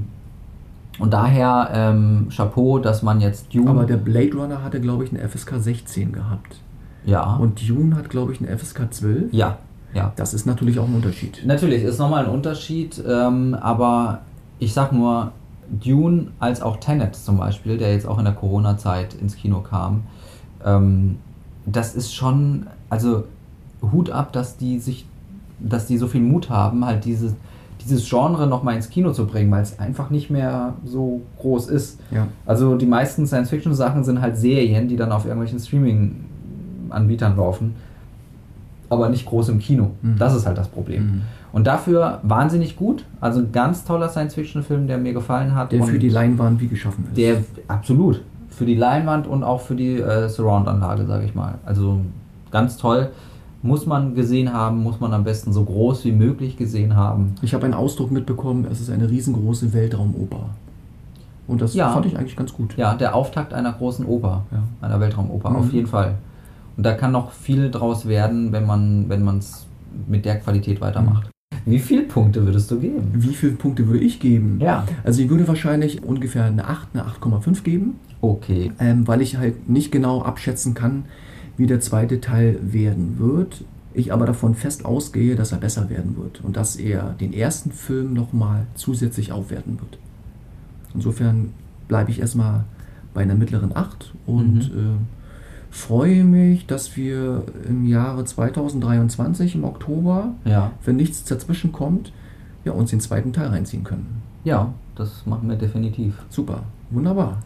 und 0.98 1.12
daher 1.12 1.70
ähm, 1.72 2.28
Chapeau, 2.34 2.80
dass 2.80 3.02
man 3.02 3.20
jetzt 3.20 3.54
Dune. 3.54 3.70
Aber 3.70 3.84
der 3.84 3.98
Blade 3.98 4.34
Runner 4.34 4.62
hatte, 4.64 4.80
glaube 4.80 5.04
ich, 5.04 5.10
eine 5.12 5.26
FSK 5.28 5.54
16 5.58 6.12
gehabt. 6.12 6.56
ja, 7.04 7.36
Und 7.36 7.68
Dune 7.68 7.94
hat, 7.94 8.10
glaube 8.10 8.32
ich, 8.32 8.40
eine 8.40 8.56
FSK 8.58 8.92
12. 8.92 9.32
ja, 9.32 9.58
ja. 9.94 10.12
Das 10.16 10.34
ist 10.34 10.44
natürlich 10.44 10.78
auch 10.78 10.86
ein 10.86 10.94
Unterschied. 10.94 11.42
Natürlich 11.46 11.82
ist 11.82 11.98
nochmal 11.98 12.26
ein 12.26 12.30
Unterschied, 12.30 13.02
ähm, 13.08 13.54
aber 13.54 14.20
ich 14.58 14.74
sag 14.74 14.92
nur, 14.92 15.32
Dune 15.70 16.28
als 16.38 16.62
auch 16.62 16.78
Tenet 16.78 17.14
zum 17.14 17.36
Beispiel, 17.38 17.78
der 17.78 17.92
jetzt 17.92 18.06
auch 18.06 18.18
in 18.18 18.24
der 18.24 18.34
Corona-Zeit 18.34 19.14
ins 19.14 19.36
Kino 19.36 19.60
kam, 19.60 20.04
ähm, 20.64 21.16
das 21.66 21.94
ist 21.94 22.14
schon, 22.14 22.66
also 22.88 23.24
Hut 23.82 24.10
ab, 24.10 24.32
dass 24.32 24.56
die 24.56 24.78
sich, 24.78 25.06
dass 25.60 25.86
die 25.86 25.98
so 25.98 26.06
viel 26.06 26.20
Mut 26.20 26.50
haben, 26.50 26.84
halt 26.84 27.04
dieses, 27.04 27.34
dieses 27.84 28.08
Genre 28.08 28.46
nochmal 28.46 28.76
ins 28.76 28.88
Kino 28.88 29.12
zu 29.12 29.26
bringen, 29.26 29.50
weil 29.50 29.62
es 29.62 29.78
einfach 29.78 30.10
nicht 30.10 30.30
mehr 30.30 30.74
so 30.84 31.22
groß 31.38 31.68
ist. 31.68 32.00
Ja. 32.10 32.28
Also 32.46 32.76
die 32.76 32.86
meisten 32.86 33.26
Science-Fiction-Sachen 33.26 34.04
sind 34.04 34.20
halt 34.20 34.36
Serien, 34.36 34.88
die 34.88 34.96
dann 34.96 35.12
auf 35.12 35.24
irgendwelchen 35.24 35.58
Streaming-Anbietern 35.58 37.36
laufen, 37.36 37.76
aber 38.88 39.08
nicht 39.08 39.26
groß 39.26 39.50
im 39.50 39.58
Kino. 39.58 39.90
Mhm. 40.02 40.16
Das 40.18 40.34
ist 40.34 40.46
halt 40.46 40.58
das 40.58 40.68
Problem. 40.68 41.02
Mhm. 41.02 41.22
Und 41.52 41.66
dafür 41.66 42.20
wahnsinnig 42.22 42.76
gut. 42.76 43.04
Also 43.20 43.40
ein 43.40 43.52
ganz 43.52 43.84
toller 43.84 44.08
Science-Fiction-Film, 44.08 44.86
der 44.86 44.98
mir 44.98 45.12
gefallen 45.14 45.54
hat. 45.54 45.72
Der 45.72 45.80
und 45.80 45.86
für 45.88 45.98
die 45.98 46.08
Leinwand 46.10 46.60
wie 46.60 46.68
geschaffen 46.68 47.04
ist. 47.08 47.16
Der 47.16 47.42
absolut. 47.68 48.22
Für 48.50 48.66
die 48.66 48.74
Leinwand 48.74 49.26
und 49.26 49.44
auch 49.44 49.60
für 49.60 49.74
die 49.74 49.98
äh, 50.00 50.28
Surround-Anlage, 50.28 51.06
sage 51.06 51.24
ich 51.24 51.34
mal. 51.34 51.54
Also 51.64 52.00
ganz 52.50 52.76
toll. 52.76 53.10
Muss 53.62 53.86
man 53.86 54.14
gesehen 54.14 54.52
haben, 54.52 54.82
muss 54.82 55.00
man 55.00 55.12
am 55.14 55.24
besten 55.24 55.52
so 55.52 55.64
groß 55.64 56.04
wie 56.04 56.12
möglich 56.12 56.56
gesehen 56.56 56.94
haben. 56.96 57.34
ich 57.42 57.54
habe 57.54 57.64
einen 57.64 57.74
Ausdruck 57.74 58.10
mitbekommen, 58.12 58.66
es 58.70 58.80
ist 58.80 58.88
eine 58.90 59.10
riesengroße 59.10 59.72
Weltraumoper. 59.72 60.50
Und 61.48 61.60
das 61.62 61.74
Ja. 61.74 61.88
fand 61.90 62.06
ich 62.06 62.16
eigentlich 62.16 62.36
ganz 62.36 62.52
gut. 62.52 62.76
Ja, 62.76 62.94
der 62.94 63.14
Auftakt 63.14 63.54
einer 63.54 63.72
großen 63.72 64.04
Oper, 64.06 64.42
Ja. 64.52 64.62
einer 64.86 65.00
Weltraumoper, 65.00 65.50
Mhm. 65.50 65.56
auf 65.56 65.72
jeden 65.72 65.86
Fall. 65.88 66.14
Und 66.76 66.84
da 66.84 66.92
kann 66.92 67.10
noch 67.10 67.32
viel 67.32 67.70
draus 67.70 68.06
werden, 68.06 68.52
wenn 68.52 68.66
man 68.66 69.08
wenn 69.08 69.24
man 69.24 69.38
es 69.38 69.66
mit 70.06 70.24
der 70.24 70.38
Qualität 70.38 70.80
weitermacht. 70.80 71.28
Wie 71.70 71.78
viele 71.78 72.02
Punkte 72.02 72.44
würdest 72.44 72.70
du 72.70 72.78
geben? 72.80 73.10
Wie 73.14 73.34
viele 73.34 73.52
Punkte 73.52 73.86
würde 73.86 74.00
ich 74.04 74.20
geben? 74.20 74.58
Ja. 74.60 74.86
Also 75.04 75.22
ich 75.22 75.28
würde 75.28 75.46
wahrscheinlich 75.46 76.02
ungefähr 76.02 76.44
eine 76.44 76.66
8, 76.66 76.88
eine 76.94 77.04
8,5 77.04 77.62
geben, 77.62 77.96
Okay. 78.20 78.72
ähm, 78.80 79.06
weil 79.06 79.20
ich 79.20 79.36
halt 79.36 79.68
nicht 79.68 79.92
genau 79.92 80.22
abschätzen 80.22 80.74
kann, 80.74 81.04
wie 81.56 81.66
der 81.66 81.80
zweite 81.80 82.20
Teil 82.20 82.58
werden 82.62 83.18
wird. 83.18 83.64
Ich 83.94 84.12
aber 84.12 84.26
davon 84.26 84.54
fest 84.54 84.84
ausgehe, 84.84 85.34
dass 85.34 85.52
er 85.52 85.58
besser 85.58 85.90
werden 85.90 86.16
wird 86.16 86.40
und 86.44 86.56
dass 86.56 86.76
er 86.76 87.14
den 87.20 87.32
ersten 87.32 87.72
Film 87.72 88.12
nochmal 88.14 88.66
zusätzlich 88.74 89.32
aufwerten 89.32 89.80
wird. 89.80 89.98
Insofern 90.94 91.50
bleibe 91.88 92.10
ich 92.10 92.20
erstmal 92.20 92.64
bei 93.14 93.22
einer 93.22 93.34
mittleren 93.34 93.74
8 93.76 94.14
und 94.26 94.70
äh, 94.74 95.17
freue 95.78 96.24
mich, 96.24 96.66
dass 96.66 96.96
wir 96.96 97.44
im 97.68 97.86
Jahre 97.86 98.24
2023 98.24 99.54
im 99.54 99.64
Oktober, 99.64 100.34
ja. 100.44 100.72
wenn 100.84 100.96
nichts 100.96 101.24
dazwischen 101.24 101.72
kommt, 101.72 102.12
ja, 102.64 102.72
uns 102.72 102.90
den 102.90 103.00
zweiten 103.00 103.32
Teil 103.32 103.48
reinziehen 103.48 103.84
können. 103.84 104.22
Ja, 104.44 104.74
das 104.96 105.24
machen 105.26 105.48
wir 105.48 105.56
definitiv. 105.56 106.14
Super, 106.28 106.62
wunderbar. 106.90 107.38